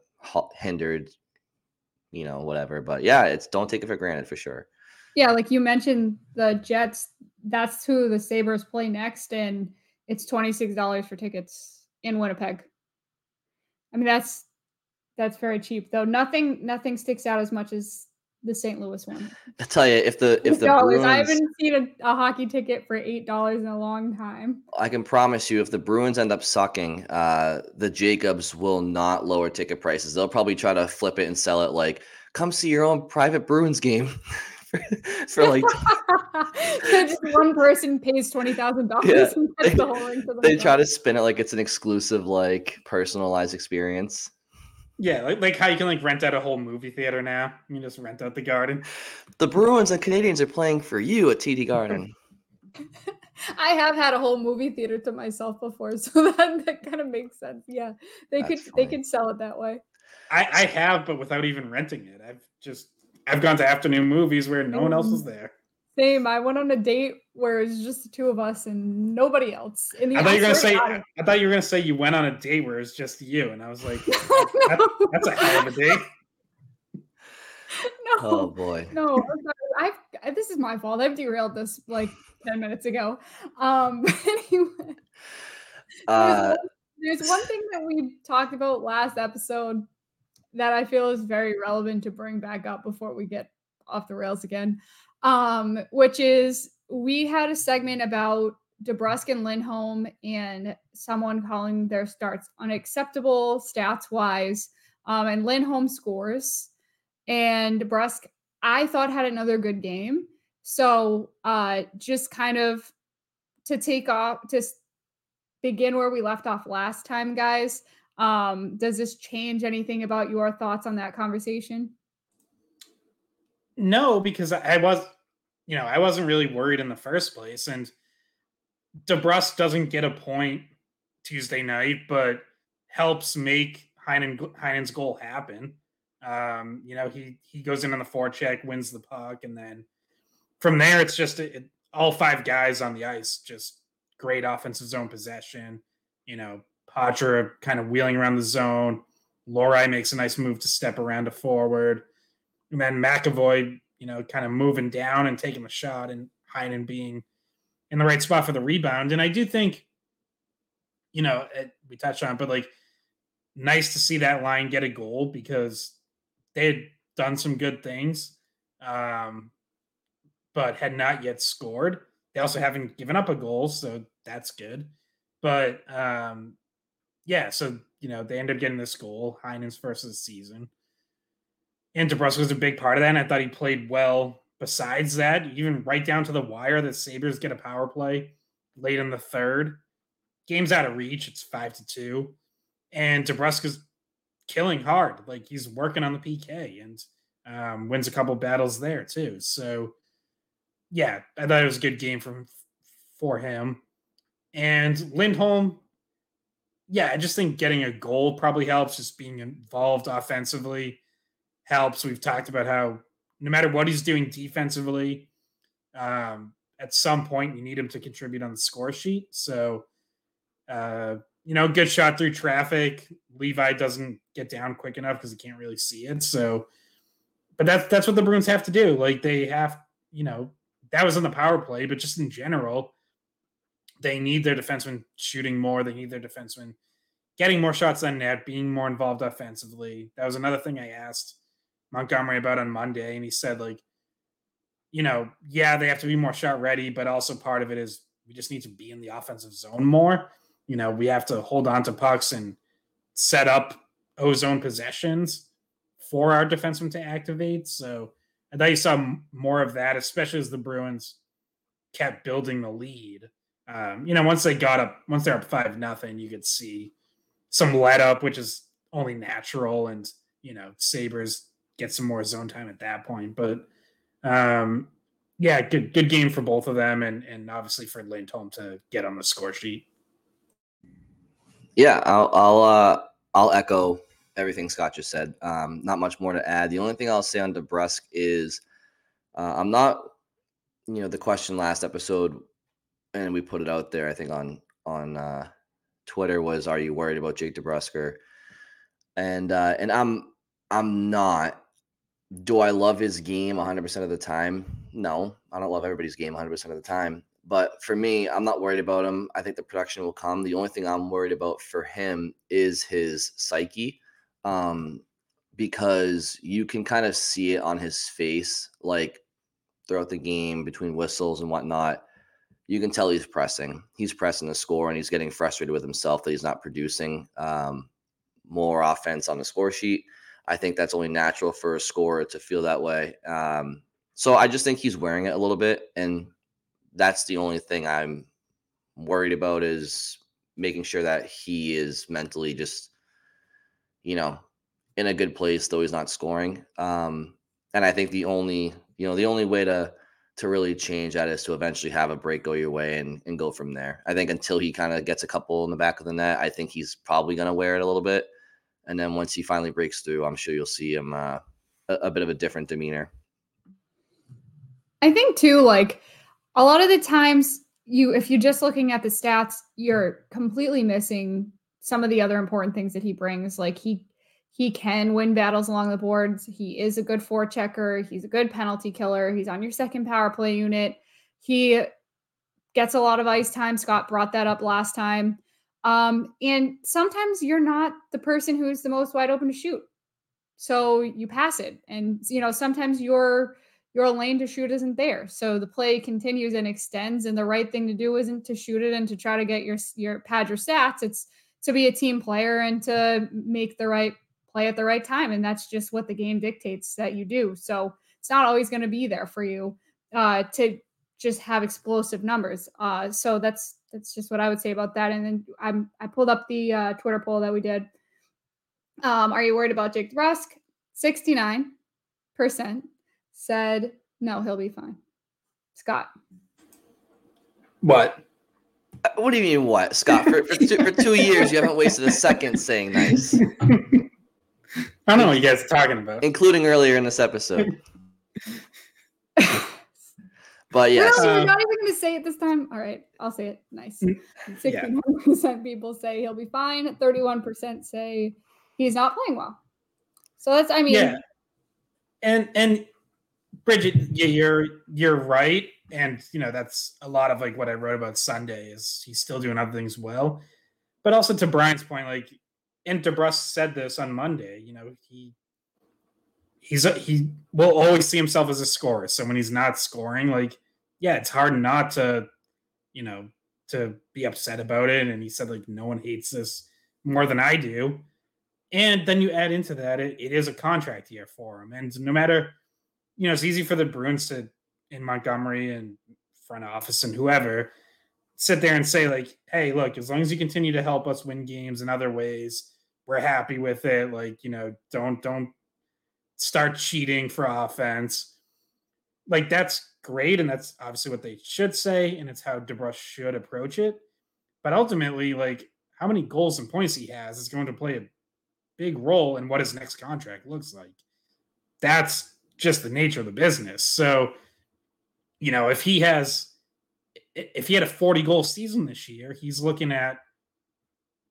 [0.55, 1.11] hindered,
[2.13, 2.83] you know, whatever.
[2.83, 4.67] But yeah, it's don't take it for granted for sure.
[5.17, 7.09] Yeah, like you mentioned, the Jets,
[7.45, 9.71] that's who the Sabres play next, and
[10.07, 12.63] it's $26 for tickets in Winnipeg.
[13.93, 14.45] I mean, that's
[15.17, 16.05] that's very cheap though.
[16.05, 18.08] Nothing nothing sticks out as much as
[18.45, 18.81] the St.
[18.81, 19.31] Louis one.
[19.61, 22.87] I tell you, if the if the Bruins, I haven't seen a, a, hockey ticket
[22.87, 24.63] for eight dollars in a long time.
[24.79, 29.27] I can promise you, if the Bruins end up sucking, uh, the Jacobs will not
[29.27, 30.15] lower ticket prices.
[30.15, 33.47] They'll probably try to flip it and sell it like, "Come see your own private
[33.47, 34.09] Bruins game."
[34.69, 34.81] for,
[35.29, 35.65] for like
[36.83, 39.13] so just one person pays twenty thousand yeah.
[39.13, 39.35] dollars.
[39.63, 40.25] They, the whole thing.
[40.43, 44.31] they try to spin it like it's an exclusive, like personalized experience.
[44.99, 47.55] Yeah, like, like how you can like rent out a whole movie theater now.
[47.69, 48.83] You can just rent out the garden.
[49.39, 52.13] The Bruins and Canadiens are playing for you at TD Garden.
[53.59, 57.07] I have had a whole movie theater to myself before, so that, that kind of
[57.07, 57.65] makes sense.
[57.69, 57.93] Yeah,
[58.31, 59.79] they That's could they could sell it that way.
[60.31, 62.21] I, I have, but without even renting it.
[62.27, 62.89] I've just
[63.27, 65.27] I've gone to afternoon movies where no one else was mm.
[65.27, 65.53] there.
[65.99, 66.27] Same.
[66.27, 69.53] I went on a date where it was just the two of us and nobody
[69.53, 69.91] else.
[69.99, 71.81] In the I thought you were gonna say to I thought you were gonna say
[71.81, 74.17] you went on a date where it's just you, and I was like, no,
[74.69, 75.99] that's, that's a hell of a date.
[76.95, 78.87] no, Oh boy.
[78.93, 79.23] no.
[79.79, 79.93] I'm.
[80.23, 81.01] I've this is my fault.
[81.01, 82.11] I've derailed this like
[82.47, 83.19] ten minutes ago.
[83.59, 84.95] Um, anyway,
[86.07, 86.57] Uh, one,
[86.99, 89.87] there's one thing that we talked about last episode
[90.55, 93.51] that I feel is very relevant to bring back up before we get
[93.87, 94.81] off the rails again.
[95.23, 102.07] Um, which is we had a segment about DeBrusk and Lindholm and someone calling their
[102.07, 104.71] starts unacceptable stats wise.
[105.07, 106.69] Um, and Lindholm scores,
[107.27, 108.27] and DeBrusk
[108.63, 110.27] I thought had another good game.
[110.63, 112.91] So uh, just kind of
[113.67, 114.63] to take off to
[115.63, 117.83] begin where we left off last time, guys.
[118.19, 121.91] Um, does this change anything about your thoughts on that conversation?
[123.79, 125.05] No, because I was,
[125.67, 127.91] you know, I wasn't really worried in the first place, and
[129.07, 130.63] DeBrusk doesn't get a point
[131.25, 132.43] Tuesday night, but
[132.89, 135.75] helps make Heinen, Heinen's goal happen.
[136.27, 139.85] Um, you know, he he goes in on the forecheck, wins the puck, and then
[140.61, 141.65] from there, it's just it,
[141.95, 143.81] all five guys on the ice, just
[144.19, 145.81] great offensive zone possession.
[146.27, 146.63] You know,
[146.93, 149.03] Patra kind of wheeling around the zone.
[149.49, 152.03] Lohrei makes a nice move to step around a forward.
[152.71, 156.87] And then McAvoy, you know, kind of moving down and taking the shot, and Heinen
[156.87, 157.23] being
[157.91, 159.13] in the right spot for the rebound.
[159.13, 159.87] And I do think,
[161.13, 162.69] you know, it, we touched on, it, but like,
[163.57, 165.95] nice to see that line get a goal because
[166.55, 166.83] they had
[167.17, 168.37] done some good things,
[168.81, 169.51] um,
[170.55, 172.01] but had not yet scored.
[172.35, 174.89] They also haven't given up a goal, so that's good.
[175.43, 176.55] But um,
[177.25, 180.69] yeah, so you know they ended up getting this goal, Heinen's first of the season.
[181.99, 183.09] And DeBrusk was a big part of that.
[183.09, 186.81] And I thought he played well besides that, even right down to the wire.
[186.81, 188.35] The Sabres get a power play
[188.77, 189.79] late in the third.
[190.47, 191.27] Game's out of reach.
[191.27, 192.35] It's five to two.
[192.93, 193.81] And DeBrusk is
[194.47, 195.27] killing hard.
[195.27, 197.03] Like he's working on the PK and
[197.45, 199.41] um, wins a couple battles there too.
[199.41, 199.95] So
[200.93, 202.47] yeah, I thought it was a good game from
[203.19, 203.83] for him.
[204.55, 205.81] And Lindholm,
[206.89, 208.99] yeah, I just think getting a goal probably helps.
[208.99, 211.01] Just being involved offensively
[211.69, 212.05] helps.
[212.05, 212.99] We've talked about how
[213.41, 215.29] no matter what he's doing defensively,
[215.95, 219.29] um, at some point you need him to contribute on the score sheet.
[219.31, 219.85] So,
[220.69, 223.07] uh, you know, good shot through traffic.
[223.37, 226.23] Levi doesn't get down quick enough because he can't really see it.
[226.23, 226.67] So,
[227.57, 228.97] but that's that's what the Bruins have to do.
[228.97, 229.79] Like they have,
[230.11, 230.51] you know,
[230.93, 232.95] that was on the power play, but just in general,
[234.01, 235.83] they need their defensemen shooting more.
[235.83, 236.75] They need their defensemen
[237.37, 240.11] getting more shots on net, being more involved offensively.
[240.17, 241.38] That was another thing I asked
[241.93, 243.83] Montgomery about on Monday, and he said like,
[244.91, 247.79] you know, yeah, they have to be more shot ready, but also part of it
[247.79, 250.31] is we just need to be in the offensive zone more.
[250.67, 252.57] You know, we have to hold on to pucks and
[253.15, 253.75] set up
[254.17, 255.49] ozone possessions
[256.11, 257.69] for our defensemen to activate.
[257.69, 258.13] So
[258.53, 261.17] I thought you saw more of that, especially as the Bruins
[261.93, 263.29] kept building the lead.
[263.67, 266.93] Um, you know, once they got up, once they're up five nothing, you could see
[267.51, 270.11] some let up, which is only natural, and
[270.43, 271.47] you know, Sabres
[271.79, 273.35] get some more zone time at that point.
[273.35, 273.67] But
[274.25, 274.89] um,
[275.39, 279.05] yeah, good good game for both of them, and and obviously for Lindholm to get
[279.05, 279.87] on the score sheet.
[281.77, 283.03] Yeah, I'll I'll uh,
[283.35, 284.01] I'll echo
[284.37, 285.35] everything Scott just said.
[285.43, 286.71] Um, not much more to add.
[286.71, 288.61] The only thing I'll say on DeBrusk is
[289.37, 290.01] uh, I'm not,
[290.87, 292.41] you know, the question last episode,
[293.15, 294.09] and we put it out there.
[294.09, 295.49] I think on on uh,
[296.07, 298.15] Twitter was, "Are you worried about Jake DeBrusker?"
[299.17, 300.33] And uh, and I'm
[300.71, 301.63] I'm not.
[302.45, 304.65] Do I love his game 100% of the time?
[304.93, 307.23] No, I don't love everybody's game 100% of the time.
[307.47, 309.31] But for me, I'm not worried about him.
[309.35, 310.43] I think the production will come.
[310.43, 314.01] The only thing I'm worried about for him is his psyche,
[314.45, 315.01] um,
[315.57, 319.21] because you can kind of see it on his face, like
[319.87, 322.05] throughout the game between whistles and whatnot.
[322.67, 323.83] You can tell he's pressing.
[323.97, 327.89] He's pressing the score, and he's getting frustrated with himself that he's not producing um,
[328.47, 330.05] more offense on the score sheet.
[330.49, 333.15] I think that's only natural for a scorer to feel that way.
[333.27, 333.83] Um,
[334.15, 336.29] so I just think he's wearing it a little bit, and
[336.95, 338.25] that's the only thing I'm
[338.97, 340.19] worried about is
[340.57, 342.91] making sure that he is mentally just,
[344.03, 344.39] you know,
[344.97, 346.65] in a good place, though he's not scoring.
[346.79, 347.35] Um,
[347.75, 349.93] and I think the only, you know, the only way to
[350.39, 353.39] to really change that is to eventually have a break go your way and, and
[353.39, 354.03] go from there.
[354.07, 356.39] I think until he kind of gets a couple in the back of the net,
[356.39, 358.29] I think he's probably going to wear it a little bit.
[358.89, 361.39] And then once he finally breaks through, I'm sure you'll see him uh,
[361.89, 363.13] a, a bit of a different demeanor.
[365.03, 366.03] I think too, like
[366.57, 370.83] a lot of the times you if you're just looking at the stats, you're completely
[370.83, 373.59] missing some of the other important things that he brings.
[373.59, 374.05] Like he
[374.51, 376.45] he can win battles along the boards.
[376.45, 378.09] He is a good forechecker.
[378.09, 379.33] He's a good penalty killer.
[379.35, 380.97] He's on your second power play unit.
[381.39, 381.83] He
[382.75, 383.77] gets a lot of ice time.
[383.77, 385.39] Scott brought that up last time.
[385.89, 389.81] Um, and sometimes you're not the person who's the most wide open to shoot.
[390.59, 391.79] So you pass it.
[391.89, 393.57] And you know, sometimes your
[393.95, 395.27] your lane to shoot isn't there.
[395.29, 397.25] So the play continues and extends.
[397.25, 399.63] And the right thing to do isn't to shoot it and to try to get
[399.63, 401.03] your your pad your stats.
[401.03, 401.27] It's
[401.63, 404.13] to be a team player and to make the right
[404.53, 405.33] play at the right time.
[405.33, 407.57] And that's just what the game dictates that you do.
[407.57, 409.75] So it's not always going to be there for you
[410.15, 410.79] uh, to
[411.19, 412.69] just have explosive numbers.
[412.79, 415.13] Uh, so that's that's just what I would say about that.
[415.13, 417.89] And then I'm I pulled up the uh, Twitter poll that we did.
[419.03, 420.47] Um, are you worried about Jake DeBrusk?
[420.97, 421.67] 69%
[423.33, 424.97] said no, he'll be fine.
[425.75, 426.11] Scott.
[427.81, 428.19] What?
[429.05, 430.25] Uh, what do you mean, what, Scott?
[430.25, 433.41] For, for, two, for two years, you haven't wasted a second saying nice.
[433.61, 433.69] I
[435.07, 436.25] don't know what you guys are talking about.
[436.25, 437.81] Including earlier in this episode.
[440.71, 441.19] but yes.
[441.19, 441.37] Really?
[441.37, 442.69] You're not even going to say it this time?
[442.73, 443.03] All right.
[443.21, 443.63] I'll say it.
[443.73, 444.03] Nice.
[444.49, 445.01] 61%
[445.43, 445.57] yeah.
[445.63, 446.95] people say he'll be fine.
[446.97, 448.35] 31% say
[448.77, 449.59] he's not playing well.
[450.39, 450.95] So that's, I mean.
[450.95, 451.17] Yeah.
[452.23, 452.85] And, and,
[453.65, 457.75] Bridgette, yeah, you're you're right, and you know that's a lot of like what I
[457.75, 460.43] wrote about Sunday is he's still doing other things well,
[461.05, 462.31] but also to Brian's point, like
[462.87, 464.61] and DeBrusk said this on Monday.
[464.61, 465.33] You know, he
[466.69, 469.09] he's a, he will always see himself as a scorer.
[469.09, 470.59] So when he's not scoring, like
[471.01, 472.27] yeah, it's hard not to,
[472.93, 473.29] you know,
[473.69, 475.07] to be upset about it.
[475.07, 476.69] And he said like no one hates this
[477.05, 478.01] more than I do.
[478.71, 481.99] And then you add into that it, it is a contract year for him, and
[482.01, 482.51] no matter,
[483.17, 484.49] you know, it's easy for the Bruins to
[484.91, 485.97] in Montgomery and
[486.47, 487.73] front office and whoever
[488.37, 491.25] sit there and say like, hey, look, as long as you continue to help us
[491.25, 492.73] win games in other ways,
[493.07, 494.13] we're happy with it.
[494.13, 495.51] Like, you know, don't don't
[496.39, 498.35] start cheating for offense.
[499.29, 503.35] Like that's great, and that's obviously what they should say, and it's how DeBrusk should
[503.35, 503.99] approach it.
[504.65, 508.09] But ultimately, like how many goals and points he has is going to play a
[508.79, 510.95] big role in what his next contract looks like.
[511.83, 513.85] That's just the nature of the business.
[513.85, 514.33] So,
[515.41, 516.53] you know, if he has
[517.35, 520.19] if he had a 40 goal season this year, he's looking at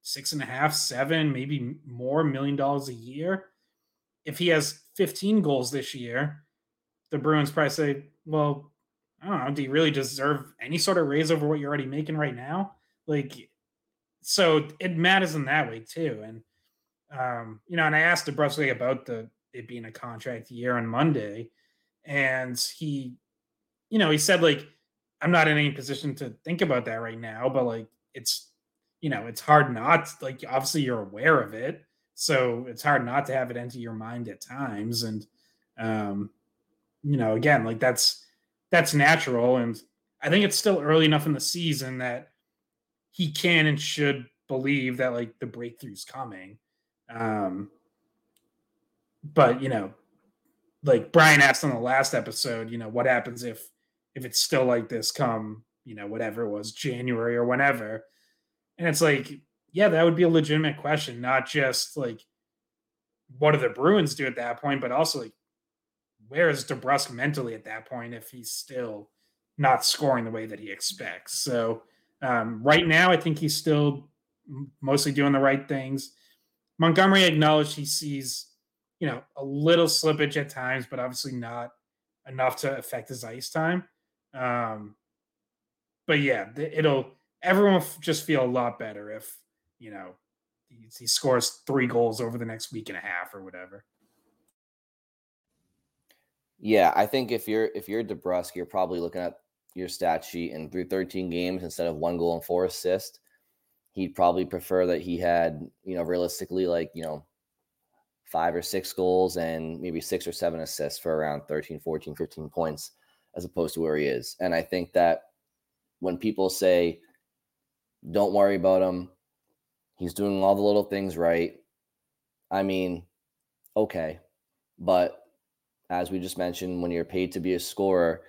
[0.02, 3.46] six and a half, seven, maybe more million dollars a year.
[4.28, 6.44] If he has 15 goals this year,
[7.10, 8.72] the Bruins probably say, well,
[9.22, 11.86] I don't know, do you really deserve any sort of raise over what you're already
[11.86, 12.74] making right now?
[13.08, 13.50] Like,
[14.22, 16.22] so it matters in that way too.
[16.24, 16.42] And,
[17.18, 20.86] um, you know, and I asked DeBrusk about the it being a contract year on
[20.86, 21.50] Monday,
[22.04, 23.16] and he,
[23.90, 24.68] you know, he said like,
[25.22, 28.52] I'm not in any position to think about that right now, but like, it's
[29.02, 31.84] you know, it's hard not like obviously you're aware of it.
[32.20, 35.04] So it's hard not to have it enter your mind at times.
[35.04, 35.28] And
[35.78, 36.32] um,
[37.04, 38.26] you know, again, like that's
[38.72, 39.58] that's natural.
[39.58, 39.80] And
[40.20, 42.32] I think it's still early enough in the season that
[43.12, 46.58] he can and should believe that like the breakthrough's coming.
[47.08, 47.70] Um,
[49.24, 49.94] but you know,
[50.84, 53.70] like Brian asked on the last episode, you know, what happens if
[54.16, 58.06] if it's still like this come, you know, whatever it was, January or whenever.
[58.80, 59.40] And it's like,
[59.78, 62.20] yeah, that would be a legitimate question, not just like
[63.38, 65.34] what do the Bruins do at that point, but also like
[66.30, 69.12] where is DeBrusk mentally at that point if he's still
[69.56, 71.42] not scoring the way that he expects.
[71.42, 71.84] So
[72.24, 74.10] um, right now, I think he's still
[74.82, 76.12] mostly doing the right things.
[76.80, 78.48] Montgomery acknowledged he sees,
[79.00, 81.70] you know, a little slippage at times, but obviously not
[82.28, 83.84] enough to affect his ice time.
[84.34, 84.96] Um,
[86.08, 87.12] but yeah, it'll
[87.44, 89.38] everyone will just feel a lot better if
[89.80, 90.16] you know
[90.70, 93.86] he, he scores three goals over the next week and a half or whatever.
[96.60, 99.40] Yeah, I think if you're if you're DeBrusk, you're probably looking at
[99.76, 103.20] your stat sheet and through 13 games instead of one goal and four assists.
[103.92, 107.26] He'd probably prefer that he had, you know, realistically like, you know,
[108.26, 112.50] five or six goals and maybe six or seven assists for around 13, 14, 15
[112.50, 112.92] points
[113.36, 114.36] as opposed to where he is.
[114.40, 115.22] And I think that
[116.00, 117.00] when people say,
[118.12, 119.10] don't worry about him.
[119.98, 121.56] He's doing all the little things right.
[122.52, 123.04] I mean,
[123.76, 124.20] okay.
[124.80, 125.24] But
[125.90, 128.22] as we just mentioned, when you're paid to be a scorer,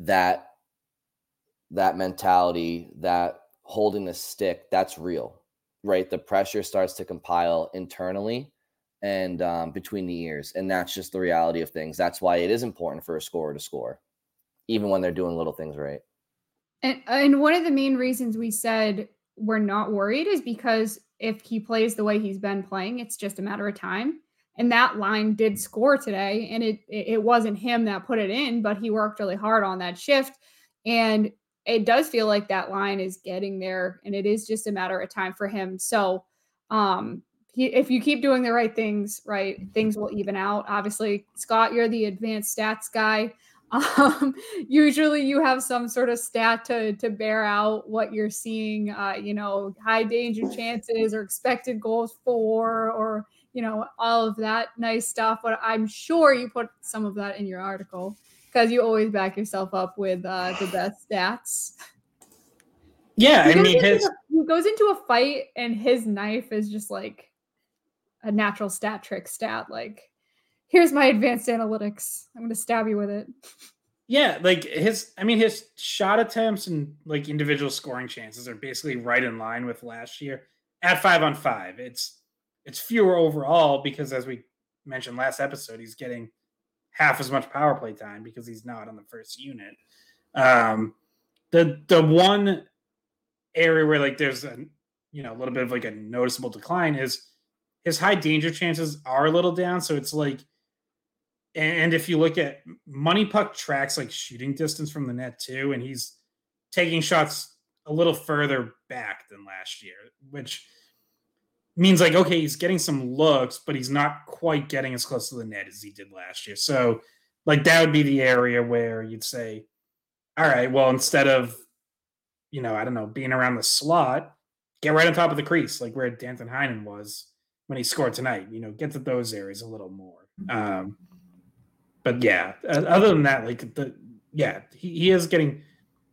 [0.00, 0.52] that
[1.70, 5.42] that mentality, that holding the stick, that's real,
[5.82, 6.08] right?
[6.08, 8.50] The pressure starts to compile internally
[9.02, 11.96] and um, between the ears, and that's just the reality of things.
[11.96, 14.00] That's why it is important for a scorer to score,
[14.68, 16.00] even when they're doing little things right.
[16.82, 19.08] And and one of the main reasons we said
[19.38, 23.38] we're not worried is because if he plays the way he's been playing, it's just
[23.38, 24.20] a matter of time.
[24.56, 28.60] And that line did score today, and it it wasn't him that put it in,
[28.60, 30.36] but he worked really hard on that shift.
[30.84, 31.30] And
[31.64, 34.98] it does feel like that line is getting there, and it is just a matter
[34.98, 35.78] of time for him.
[35.78, 36.24] So,
[36.70, 37.22] um,
[37.52, 40.64] he, if you keep doing the right things, right, things will even out.
[40.68, 43.32] Obviously, Scott, you're the advanced stats guy.
[43.98, 44.34] Um,
[44.66, 49.16] usually you have some sort of stat to to bear out what you're seeing, uh,
[49.20, 54.68] you know, high danger chances or expected goals for, or you know, all of that
[54.78, 55.40] nice stuff.
[55.42, 58.16] But I'm sure you put some of that in your article
[58.46, 61.72] because you always back yourself up with uh, the best stats.
[63.16, 66.90] Yeah, I mean, his a, he goes into a fight and his knife is just
[66.90, 67.30] like
[68.22, 70.08] a natural stat trick stat, like
[70.68, 72.26] here's my advanced analytics.
[72.36, 73.26] I'm going to stab you with it.
[74.06, 78.96] Yeah, like his, I mean, his shot attempts and like individual scoring chances are basically
[78.96, 80.44] right in line with last year
[80.82, 81.78] at five on five.
[81.78, 82.20] It's
[82.64, 84.44] it's fewer overall because, as we
[84.86, 86.30] mentioned last episode, he's getting
[86.90, 89.74] half as much power play time because he's not on the first unit.
[90.34, 90.94] Um,
[91.50, 92.64] the the one
[93.54, 94.56] area where like there's a
[95.12, 97.26] you know a little bit of like a noticeable decline is
[97.84, 99.80] his high danger chances are a little down.
[99.80, 100.40] So it's like
[101.58, 105.82] and if you look at MoneyPuck tracks like shooting distance from the net too, and
[105.82, 106.16] he's
[106.70, 109.96] taking shots a little further back than last year,
[110.30, 110.64] which
[111.76, 115.34] means like okay, he's getting some looks, but he's not quite getting as close to
[115.34, 116.54] the net as he did last year.
[116.54, 117.00] So
[117.44, 119.64] like that would be the area where you'd say,
[120.36, 121.56] all right, well instead of
[122.52, 124.32] you know I don't know being around the slot,
[124.80, 127.26] get right on top of the crease like where Danton Heinen was
[127.66, 128.46] when he scored tonight.
[128.48, 130.28] You know, get to those areas a little more.
[130.48, 130.96] Um,
[132.08, 133.94] but yeah, other than that, like the
[134.32, 135.62] yeah, he, he is getting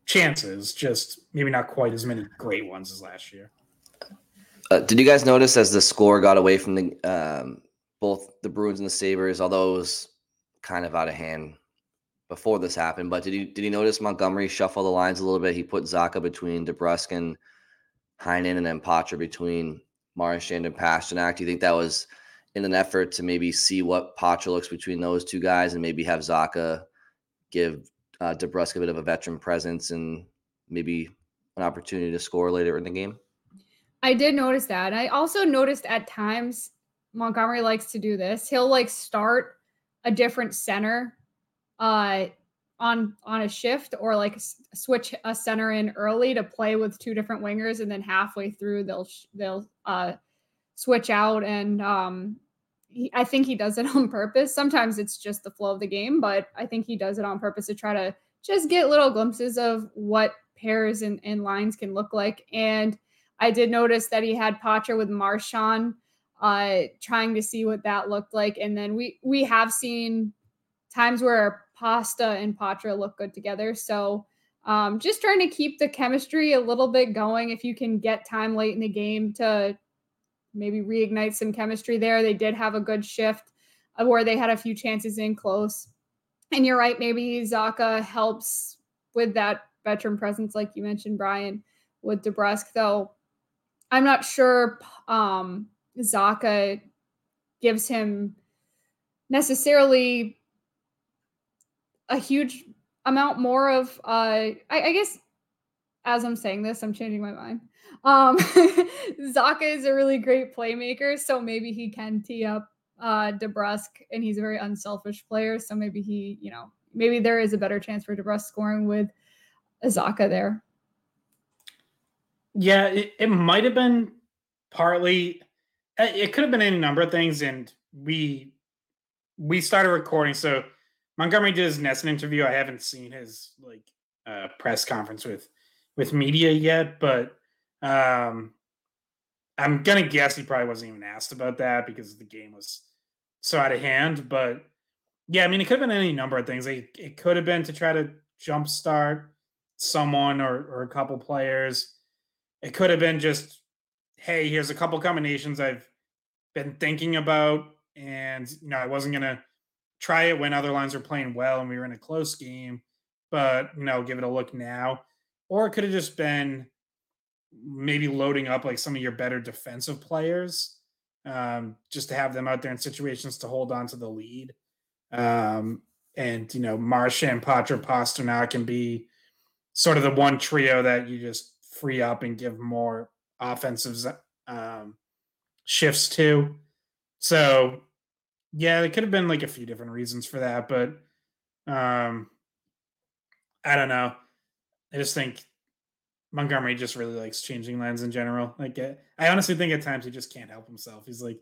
[0.06, 3.50] chances, just maybe not quite as many great ones as last year.
[4.72, 7.62] Uh, did you guys notice as the score got away from the um,
[8.02, 10.10] both the Bruins and the Sabres, although it was
[10.62, 11.54] kind of out of hand
[12.28, 15.40] before this happened, but did you did you notice Montgomery shuffle the lines a little
[15.40, 15.56] bit?
[15.56, 17.38] He put Zacha between DeBrusk and
[18.22, 19.80] Heinen, and then Poitras between
[20.16, 21.38] Marchand and Pastrnak.
[21.38, 22.08] Do you think that was
[22.56, 26.04] in an effort to maybe see what Poitras looks between those two guys and maybe
[26.04, 26.84] have Zacha
[27.52, 27.90] give
[28.22, 30.26] uh, DeBrusk a bit of a veteran presence and
[30.70, 31.10] maybe
[31.58, 33.20] an opportunity to score later in the game?
[34.02, 34.94] I did notice that.
[34.94, 36.72] I also noticed at times
[37.14, 38.48] Montgomery likes to do this.
[38.50, 39.58] He'll like start
[40.04, 41.18] a different center
[41.80, 42.28] uh
[42.80, 44.40] on on a shift or like
[44.74, 48.84] switch a center in early to play with two different wingers and then halfway through
[48.84, 50.14] they'll they'll uh
[50.76, 52.38] switch out and um
[52.96, 54.56] he, I think he does it on purpose.
[54.56, 57.40] Sometimes it's just the flow of the game, but I think he does it on
[57.40, 61.94] purpose to try to just get little glimpses of what pairs and, and lines can
[61.94, 62.46] look like.
[62.54, 62.98] And
[63.40, 65.96] I did notice that he had Poitras with Marchand,
[66.42, 68.58] uh, trying to see what that looked like.
[68.62, 70.32] And then we we have seen
[70.94, 73.76] times where Pasta and Poitras look good together.
[73.76, 74.26] So
[74.64, 77.50] um, just trying to keep the chemistry a little bit going.
[77.50, 79.78] If you can get time late in the game to
[80.56, 82.22] maybe reignite some chemistry there.
[82.22, 83.52] They did have a good shift
[84.00, 85.88] uh, where they had a few chances in close.
[86.52, 88.78] And you're right, maybe Zacha helps
[89.14, 91.64] with that veteran presence, like you mentioned, Brian,
[92.02, 93.12] with DeBrusk, though.
[93.92, 95.68] I'm not sure um,
[96.00, 96.82] Zacha
[97.62, 98.36] gives him
[99.30, 100.38] necessarily
[102.10, 102.64] a huge
[103.06, 105.18] amount more of uh I, I, guess
[106.06, 107.62] as I'm saying this, I'm changing my mind.
[108.06, 108.38] Um,
[109.20, 112.70] Zacha is a really great playmaker, so maybe he can tee up
[113.02, 115.60] uh, DeBrusk, and he's a very unselfish player.
[115.60, 119.10] So maybe he, you know, maybe there is a better chance for DeBrusk scoring with
[119.84, 120.64] Zacha there.
[122.54, 124.12] Yeah, it, it might have been
[124.72, 125.42] partly.
[126.00, 128.54] Uh, it could have been any number of things, and we
[129.38, 130.34] we started recording.
[130.34, 130.64] So
[131.18, 132.46] Montgomery did his NESN interview.
[132.46, 133.82] I haven't seen his like
[134.28, 135.50] uh, press conference with
[135.98, 137.38] with media yet, but
[137.82, 138.54] um,
[139.58, 142.82] I'm gonna guess he probably wasn't even asked about that because the game was
[143.42, 144.28] so out of hand.
[144.28, 144.66] But
[145.28, 146.66] yeah, I mean, it could have been any number of things.
[146.66, 148.12] It, it could have been to try to
[148.42, 149.26] jumpstart
[149.78, 151.94] someone or, or a couple players.
[152.62, 153.60] It could have been just,
[154.18, 155.88] hey, here's a couple combinations I've
[156.54, 157.66] been thinking about
[157.96, 159.42] and you know I wasn't gonna
[160.00, 162.82] try it when other lines were playing well and we were in a close game,
[163.32, 165.02] but you know give it a look now.
[165.50, 166.68] Or it could have just been
[167.54, 170.78] maybe loading up like some of your better defensive players,
[171.26, 174.54] um, just to have them out there in situations to hold on to the lead.
[175.12, 175.82] Um,
[176.18, 179.08] and you know Marchand, Poitras, Pastrnak can be
[179.74, 184.16] sort of the one trio that you just free up and give more offensive
[184.48, 184.96] um,
[185.66, 186.56] shifts to.
[187.20, 187.82] So,
[188.54, 190.90] yeah, it could have been like a few different reasons for that, but
[191.68, 192.30] um,
[193.64, 194.14] I don't know.
[194.94, 195.44] I just think
[196.36, 198.54] Montgomery just really likes changing lines in general.
[198.60, 201.06] Like, uh, I honestly think at times he just can't help himself.
[201.06, 201.40] He's like,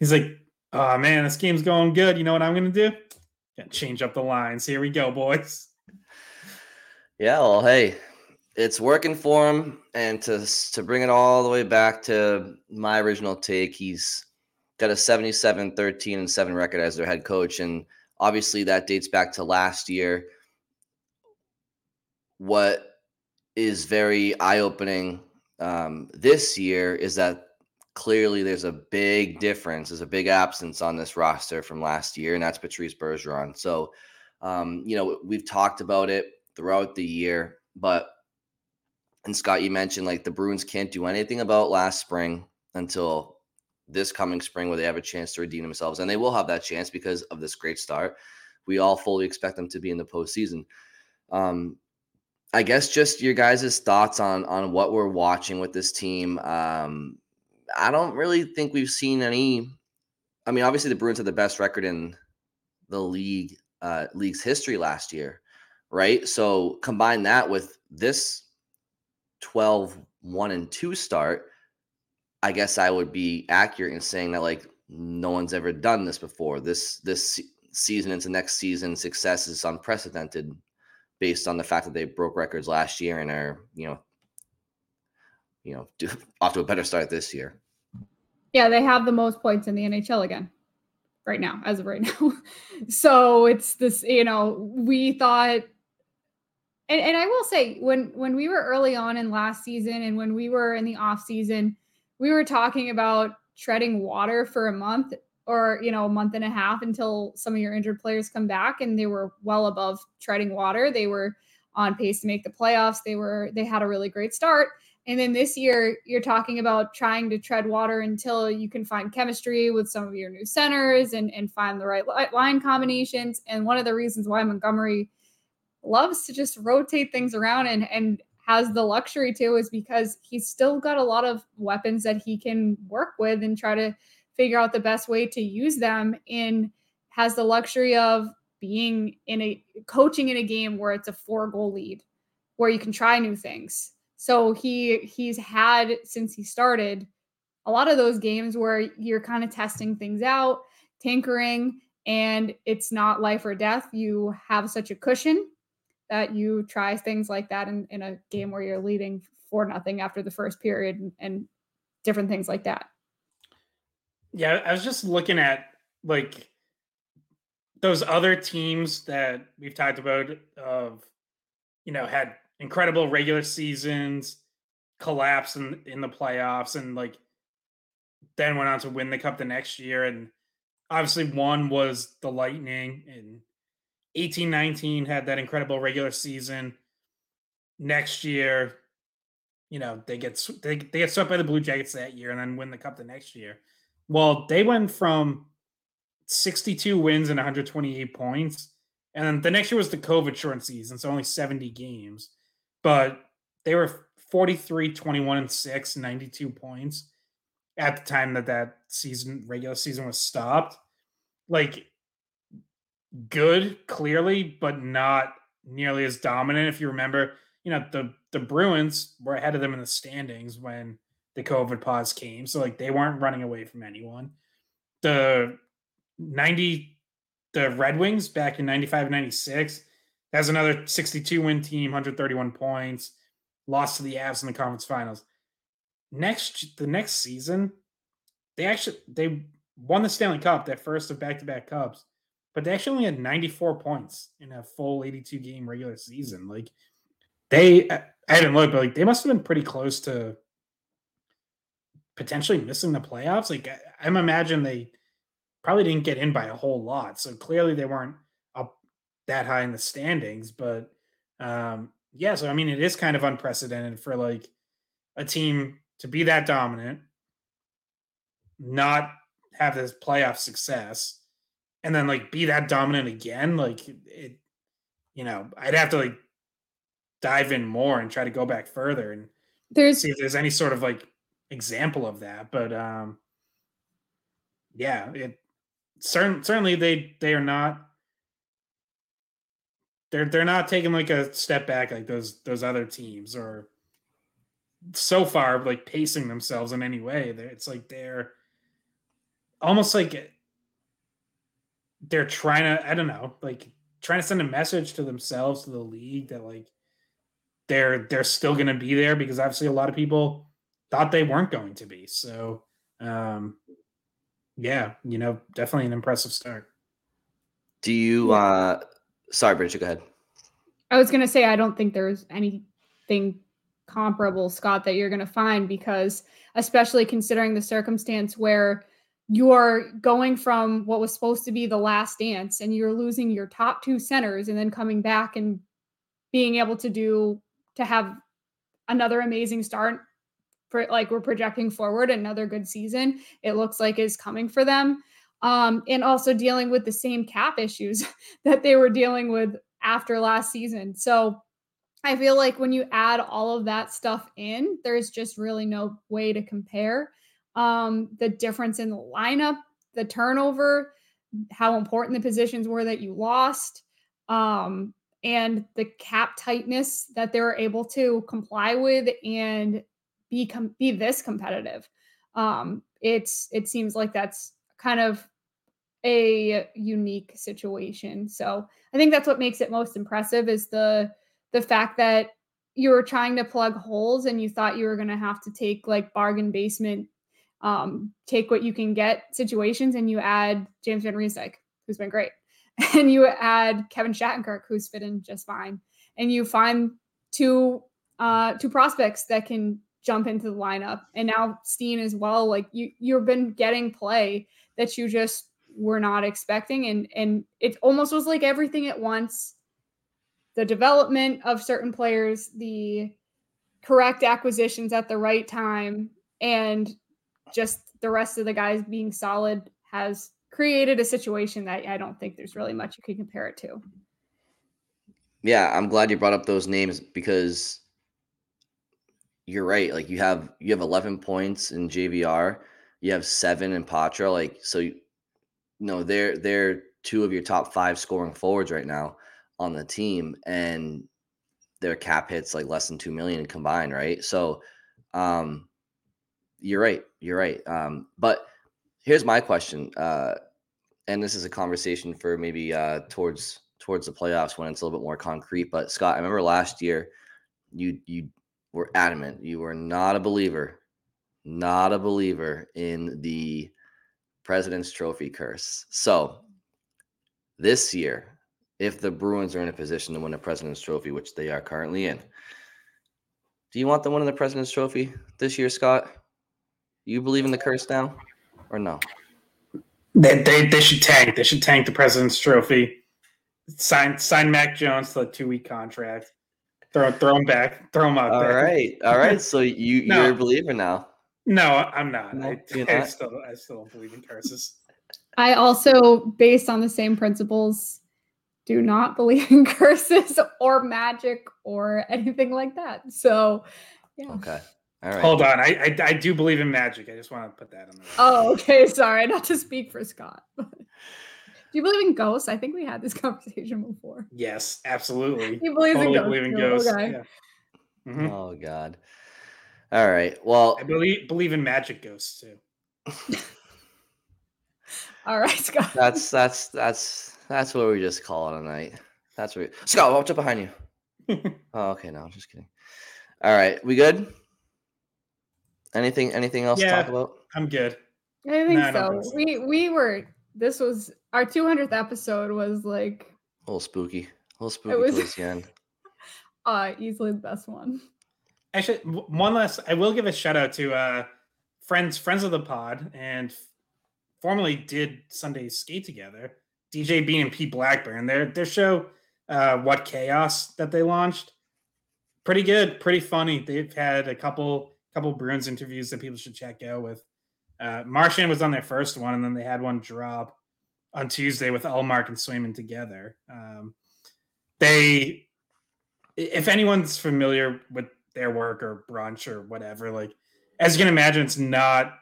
[0.00, 0.38] he's like,
[0.72, 2.16] oh man, this game's going good.
[2.16, 2.90] You know what I'm gonna do?
[3.58, 4.64] Gonna change up the lines.
[4.64, 5.68] Here we go, boys.
[7.18, 7.98] Yeah, well, hey,
[8.56, 9.78] it's working for him.
[9.94, 14.24] And to to bring it all the way back to my original take, he's
[14.78, 17.60] got a 77, 13, and 7 record as their head coach.
[17.60, 17.84] And
[18.18, 20.24] obviously that dates back to last year.
[22.38, 22.91] What
[23.56, 25.20] is very eye-opening
[25.58, 27.46] um, this year is that
[27.94, 29.88] clearly there's a big difference.
[29.88, 33.56] There's a big absence on this roster from last year, and that's Patrice Bergeron.
[33.56, 33.92] So,
[34.40, 36.26] um, you know, we've talked about it
[36.56, 38.08] throughout the year, but
[39.24, 42.44] and Scott, you mentioned like the Bruins can't do anything about last spring
[42.74, 43.36] until
[43.86, 46.00] this coming spring where they have a chance to redeem themselves.
[46.00, 48.16] And they will have that chance because of this great start.
[48.66, 50.64] We all fully expect them to be in the postseason.
[51.30, 51.76] Um,
[52.54, 56.38] I guess just your guys' thoughts on on what we're watching with this team.
[56.40, 57.18] Um,
[57.76, 59.70] I don't really think we've seen any.
[60.46, 62.16] I mean, obviously the Bruins had the best record in
[62.88, 65.40] the league uh, league's history last year,
[65.90, 66.28] right?
[66.28, 68.42] So combine that with this
[69.40, 71.46] 12 1 and 2 start,
[72.42, 76.18] I guess I would be accurate in saying that like no one's ever done this
[76.18, 76.60] before.
[76.60, 77.40] This this
[77.72, 80.54] season into next season success is unprecedented
[81.22, 84.00] based on the fact that they broke records last year and are, you know,
[85.62, 85.88] you know,
[86.40, 87.60] off to a better start this year.
[88.52, 90.50] Yeah, they have the most points in the NHL again
[91.24, 92.32] right now, as of right now.
[92.88, 95.60] so it's this, you know, we thought
[96.88, 100.16] and, and I will say when when we were early on in last season and
[100.16, 101.76] when we were in the off season,
[102.18, 105.14] we were talking about treading water for a month
[105.46, 108.46] or you know a month and a half until some of your injured players come
[108.46, 110.90] back and they were well above treading water.
[110.90, 111.36] They were
[111.74, 112.98] on pace to make the playoffs.
[113.04, 114.68] They were they had a really great start.
[115.06, 119.12] And then this year you're talking about trying to tread water until you can find
[119.12, 123.42] chemistry with some of your new centers and and find the right line combinations.
[123.46, 125.10] And one of the reasons why montgomery
[125.82, 130.48] loves to just rotate things around and and has the luxury to is because he's
[130.48, 133.96] still got a lot of weapons that he can work with and try to
[134.36, 136.70] figure out the best way to use them in
[137.10, 138.28] has the luxury of
[138.60, 142.02] being in a coaching in a game where it's a four goal lead
[142.56, 147.06] where you can try new things so he he's had since he started
[147.66, 150.62] a lot of those games where you're kind of testing things out
[151.00, 155.46] tinkering and it's not life or death you have such a cushion
[156.12, 160.02] that you try things like that in, in a game where you're leading for nothing
[160.02, 161.48] after the first period and, and
[162.04, 162.84] different things like that.
[164.32, 165.66] Yeah, I was just looking at
[166.04, 166.48] like
[167.80, 171.04] those other teams that we've talked about of
[171.84, 174.36] you know had incredible regular seasons,
[174.98, 177.16] collapse in in the playoffs, and like
[178.36, 180.04] then went on to win the cup the next year.
[180.04, 180.28] And
[180.90, 183.40] obviously, one was the Lightning, and
[184.14, 186.74] eighteen nineteen had that incredible regular season.
[187.78, 188.78] Next year,
[189.68, 192.38] you know, they get they, they get swept by the Blue Jackets that year and
[192.38, 193.58] then win the cup the next year.
[194.12, 195.46] Well, they went from
[196.26, 198.68] 62 wins and 128 points.
[199.14, 202.28] And then the next year was the COVID short season, so only 70 games.
[202.82, 203.24] But
[203.64, 207.08] they were 43, 21, and 6, 92 points
[207.78, 210.76] at the time that that season, regular season was stopped.
[211.48, 211.86] Like,
[213.30, 215.32] good, clearly, but not
[215.64, 216.68] nearly as dominant.
[216.68, 217.32] If you remember,
[217.64, 220.98] you know, the the Bruins were ahead of them in the standings when
[221.34, 222.46] the COVID pause came.
[222.46, 224.32] So like they weren't running away from anyone.
[225.02, 225.58] The
[226.18, 226.98] 90
[227.54, 229.84] the Red Wings back in 95 96
[230.32, 233.12] has another 62 win team, 131 points,
[233.66, 235.24] lost to the Avs in the conference finals.
[236.10, 237.72] Next the next season,
[238.56, 239.42] they actually they
[239.76, 242.04] won the Stanley Cup, their first of back-to-back cups
[242.54, 246.48] but they actually only had 94 points in a full 82 game regular season.
[246.48, 246.68] Like
[247.50, 250.36] they, I hadn't looked, but like they must have been pretty close to
[252.16, 253.50] potentially missing the playoffs.
[253.50, 253.68] Like
[254.00, 254.90] I'm imagine they
[255.62, 257.20] probably didn't get in by a whole lot.
[257.20, 258.16] So clearly they weren't
[258.54, 258.76] up
[259.28, 260.50] that high in the standings.
[260.50, 260.90] But
[261.40, 264.48] um, yeah, so I mean, it is kind of unprecedented for like
[265.16, 267.00] a team to be that dominant,
[268.58, 269.10] not
[269.58, 271.20] have this playoff success,
[271.84, 273.56] and then like be that dominant again.
[273.56, 274.38] Like it,
[275.14, 276.18] you know, I'd have to like
[277.20, 279.28] dive in more and try to go back further and
[279.70, 281.06] There's see if there's any sort of like
[281.52, 282.50] example of that.
[282.50, 283.18] But um
[284.74, 285.38] yeah, it
[285.98, 287.88] certain certainly they they are not
[290.10, 293.68] they're they're not taking like a step back like those those other teams or
[294.94, 297.34] so far like pacing themselves in any way.
[297.36, 298.32] It's like they're
[299.60, 300.32] almost like
[302.00, 303.70] they're trying to I don't know, like
[304.02, 306.66] trying to send a message to themselves to the league that like
[307.68, 310.51] they're they're still going to be there because obviously a lot of people
[310.92, 312.06] thought they weren't going to be.
[312.06, 312.62] So
[313.00, 313.56] um
[314.58, 316.68] yeah, you know, definitely an impressive start.
[317.80, 318.80] Do you uh
[319.32, 320.02] sorry, Bridgette, go ahead.
[320.90, 323.40] I was gonna say I don't think there's anything
[323.86, 326.22] comparable, Scott, that you're gonna find because
[326.54, 328.84] especially considering the circumstance where
[329.28, 333.46] you're going from what was supposed to be the last dance and you're losing your
[333.46, 335.58] top two centers and then coming back and
[336.32, 337.40] being able to do
[337.76, 338.14] to have
[338.88, 340.02] another amazing start for
[340.90, 345.02] like we're projecting forward another good season it looks like is coming for them.
[345.42, 348.04] Um and also dealing with the same cap issues
[348.44, 350.94] that they were dealing with after last season.
[350.94, 351.42] So
[352.04, 355.96] i feel like when you add all of that stuff in there's just really no
[356.08, 357.10] way to compare
[357.56, 359.56] um the difference in the lineup
[359.94, 360.94] the turnover
[361.50, 363.84] how important the positions were that you lost
[364.28, 364.92] um
[365.24, 369.82] and the cap tightness that they were able to comply with and
[370.32, 371.88] be com- be this competitive.
[372.34, 375.22] Um, it's it seems like that's kind of
[376.04, 378.28] a unique situation.
[378.28, 381.12] So I think that's what makes it most impressive is the
[381.52, 382.30] the fact that
[382.74, 385.52] you were trying to plug holes and you thought you were going to have to
[385.52, 387.06] take like bargain basement
[387.60, 391.54] um, take what you can get situations and you add James Van Riemsdyk,
[391.86, 392.30] who's been great
[392.94, 395.78] and you add Kevin Shattenkirk, who's fit in just fine,
[396.16, 396.92] and you find
[397.32, 397.82] two
[398.18, 402.46] uh, two prospects that can jump into the lineup, and now Steen as well.
[402.46, 407.76] Like you, you've been getting play that you just were not expecting, and and it
[407.82, 409.54] almost was like everything at once.
[410.54, 413.10] The development of certain players, the
[413.82, 416.94] correct acquisitions at the right time, and
[417.54, 422.18] just the rest of the guys being solid has created a situation that I don't
[422.20, 423.80] think there's really much you can compare it to.
[425.42, 427.80] Yeah, I'm glad you brought up those names because
[429.46, 429.92] you're right.
[429.92, 432.58] Like you have you have 11 points in JVR,
[433.00, 434.32] you have seven in Poitras.
[434.32, 434.94] Like so, you
[435.80, 439.16] know they're they're two of your top five scoring forwards right now
[439.58, 441.04] on the team, and
[441.80, 443.92] their cap hits like less than two million combined.
[443.92, 444.62] Right, so
[445.14, 445.68] um,
[446.60, 447.02] you're right.
[447.20, 447.60] You're right.
[447.66, 448.46] Um, but
[449.02, 450.34] here's my question uh,
[451.08, 454.84] and this is a conversation for maybe uh, towards towards the playoffs when it's a
[454.84, 457.08] little bit more concrete but scott i remember last year
[457.72, 458.28] you you
[458.72, 460.80] were adamant you were not a believer
[461.44, 463.70] not a believer in the
[464.44, 466.40] president's trophy curse so
[467.58, 468.38] this year
[468.78, 471.60] if the bruins are in a position to win a president's trophy which they are
[471.60, 472.18] currently in
[473.72, 476.08] do you want them winning the president's trophy this year scott
[477.04, 478.14] you believe in the curse now
[478.70, 478.98] or no?
[480.14, 481.36] They, they, they should tank.
[481.36, 482.98] They should tank the President's Trophy.
[483.76, 486.32] Sign sign Mac Jones to a two week contract.
[486.92, 487.92] Throw throw him back.
[487.92, 488.32] Throw them out.
[488.32, 488.64] All there.
[488.64, 489.40] right, all right.
[489.40, 490.22] So you No.
[490.22, 491.08] you're a believer now.
[491.46, 492.34] No, I'm not.
[492.36, 493.08] No, I, you're I not?
[493.08, 494.76] still I still don't believe in curses.
[495.38, 498.00] I also, based on the same principles,
[498.66, 503.10] do not believe in curses or magic or anything like that.
[503.12, 503.64] So,
[504.16, 504.30] yeah.
[504.34, 504.60] Okay.
[505.02, 505.20] All right.
[505.20, 505.58] Hold on.
[505.58, 507.08] I, I I do believe in magic.
[507.08, 508.86] I just want to put that on the Oh, okay.
[508.86, 510.44] Sorry, not to speak for Scott.
[511.72, 512.48] but- do you believe in ghosts?
[512.48, 514.26] I think we had this conversation before.
[514.30, 515.58] Yes, absolutely.
[515.62, 516.24] He believes totally in ghosts.
[516.28, 516.88] believe in ghosts.
[516.92, 517.10] okay.
[517.12, 518.12] Yeah.
[518.12, 518.30] Mhm.
[518.30, 518.96] Oh God.
[519.92, 520.38] All right.
[520.44, 522.56] Well, I believe believe in magic ghosts too.
[525.26, 525.92] All right, Scott.
[525.94, 528.94] that's that's that's that's what we just call it a night.
[529.36, 529.70] That's what.
[529.70, 530.60] We, Scott, what's up behind
[531.28, 531.38] you?
[531.74, 532.10] Oh, okay.
[532.10, 532.66] No, I'm just kidding.
[533.44, 534.32] All right, we good?
[535.94, 536.32] Anything?
[536.32, 537.32] Anything else to talk about?
[537.54, 537.96] I'm good.
[538.48, 539.32] I think No, I don't so.
[539.36, 540.26] We we were.
[540.54, 542.50] This was our 200th episode.
[542.52, 543.26] Was like
[543.66, 544.28] A little spooky.
[544.60, 545.64] A little spooky it was- towards the end.
[546.66, 548.00] uh easily the best one.
[548.74, 549.80] Actually, w- one last.
[549.86, 551.24] I will give a shout out to uh,
[551.86, 553.52] friends friends of the pod and
[554.40, 556.52] formerly did Sunday Skate together.
[556.94, 558.26] DJ Bean and Pete Blackburn.
[558.26, 559.06] Their their show,
[559.48, 561.52] uh, What Chaos, that they launched,
[562.44, 563.58] pretty good, pretty funny.
[563.58, 567.02] They've had a couple couple Bruins interviews that people should check out.
[567.02, 567.22] With
[567.80, 570.56] uh, Marchand was on their first one, and then they had one drop
[571.14, 573.36] on Tuesday with Ullmark and Swayman together.
[573.50, 573.94] Um,
[574.80, 575.46] they,
[576.36, 580.34] if anyone's familiar with their work or brunch or whatever, like
[580.80, 582.14] as you can imagine, it's not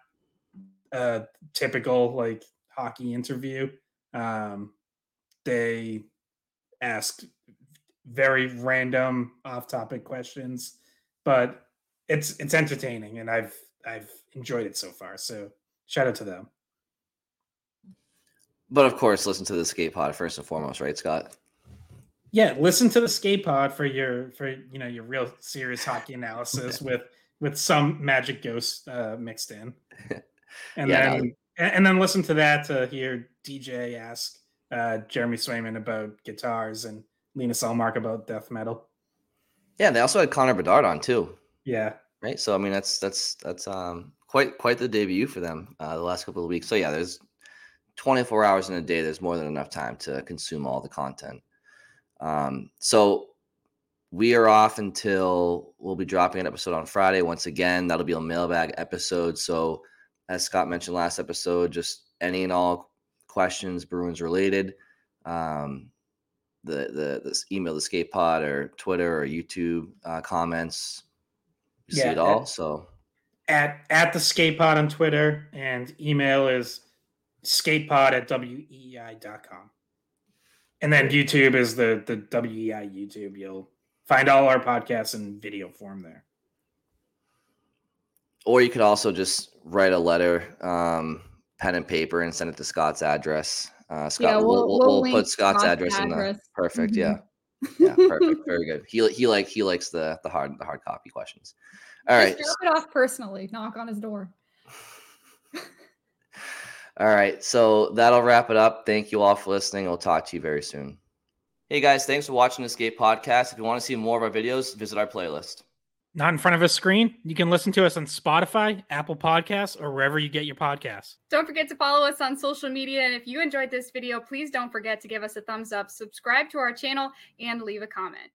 [0.93, 1.23] a
[1.55, 3.71] typical like hockey interview.
[4.13, 4.73] Um,
[5.45, 6.05] they
[6.81, 7.23] ask
[8.07, 10.79] very random off-topic questions,
[11.25, 11.67] but
[12.09, 13.55] it's it's entertaining, and I've
[13.87, 15.17] I've enjoyed it so far.
[15.17, 15.51] So
[15.87, 16.49] shout out to them.
[18.71, 21.37] But of course, listen to the skate pod first and foremost, right, Scott?
[22.31, 26.15] Yeah, listen to the skate pod for your for you know your real serious hockey
[26.15, 27.03] analysis with
[27.41, 29.75] with some magic ghost uh, mixed in,
[30.77, 34.39] and yeah, then and then listen to that to hear DJ ask
[34.71, 37.03] uh, Jeremy Swayman about guitars and
[37.35, 38.87] Linus Ullmark about death metal.
[39.79, 41.37] Yeah, they also had Connor Bedard on too.
[41.65, 41.95] Yeah.
[42.23, 42.39] Right.
[42.39, 46.03] So I mean, that's that's that's um quite quite the debut for them uh, the
[46.03, 46.69] last couple of weeks.
[46.69, 47.19] So yeah, there's
[47.97, 49.03] 24 hours in a day.
[49.03, 51.43] There's more than enough time to consume all the content.
[52.21, 53.29] Um, so
[54.11, 57.23] we are off until we'll be dropping an episode on Friday.
[57.23, 59.39] Once again, that'll be a mailbag episode.
[59.39, 59.83] So
[60.29, 62.93] as Scott mentioned last episode, just any and all
[63.27, 64.75] questions Bruins related.
[65.25, 65.91] Um,
[66.65, 71.05] the the this email the skate pod or Twitter or YouTube uh, comments.
[71.91, 72.43] You yeah, see it all.
[72.43, 72.87] At, so
[73.49, 76.81] at at the skate pod on Twitter and email is
[77.45, 79.71] skatepod at weei.com.
[80.83, 83.37] And then YouTube is the the WEEI YouTube.
[83.37, 83.69] You'll
[84.07, 86.25] find all our podcasts in video form there.
[88.47, 91.21] Or you could also just write a letter, um,
[91.59, 93.71] pen and paper, and send it to Scott's address.
[93.91, 96.95] Uh, Scott, yeah, we'll, we'll, we'll, we'll put Scott's, Scott's address, address, in the perfect.
[96.95, 97.01] Mm-hmm.
[97.01, 97.19] Yeah,
[97.79, 98.41] yeah, perfect.
[98.47, 98.85] Very good.
[98.89, 101.55] He he like he likes the the hard the hard copy questions.
[102.09, 103.49] All right, drop it off personally.
[103.53, 104.31] Knock on his door.
[106.99, 108.85] all right, so that'll wrap it up.
[108.87, 109.87] Thank you all for listening.
[109.87, 110.99] We'll talk to you very soon.
[111.69, 113.53] Hey guys, thanks for watching this Skate podcast.
[113.53, 115.63] If you want to see more of our videos, visit our playlist
[116.15, 119.81] not in front of a screen, you can listen to us on Spotify, Apple Podcasts,
[119.81, 121.17] or wherever you get your podcasts.
[121.31, 123.03] Don't forget to follow us on social media.
[123.03, 125.91] And if you enjoyed this video, please don't forget to give us a thumbs up,
[125.91, 128.31] subscribe to our channel, and leave a comment.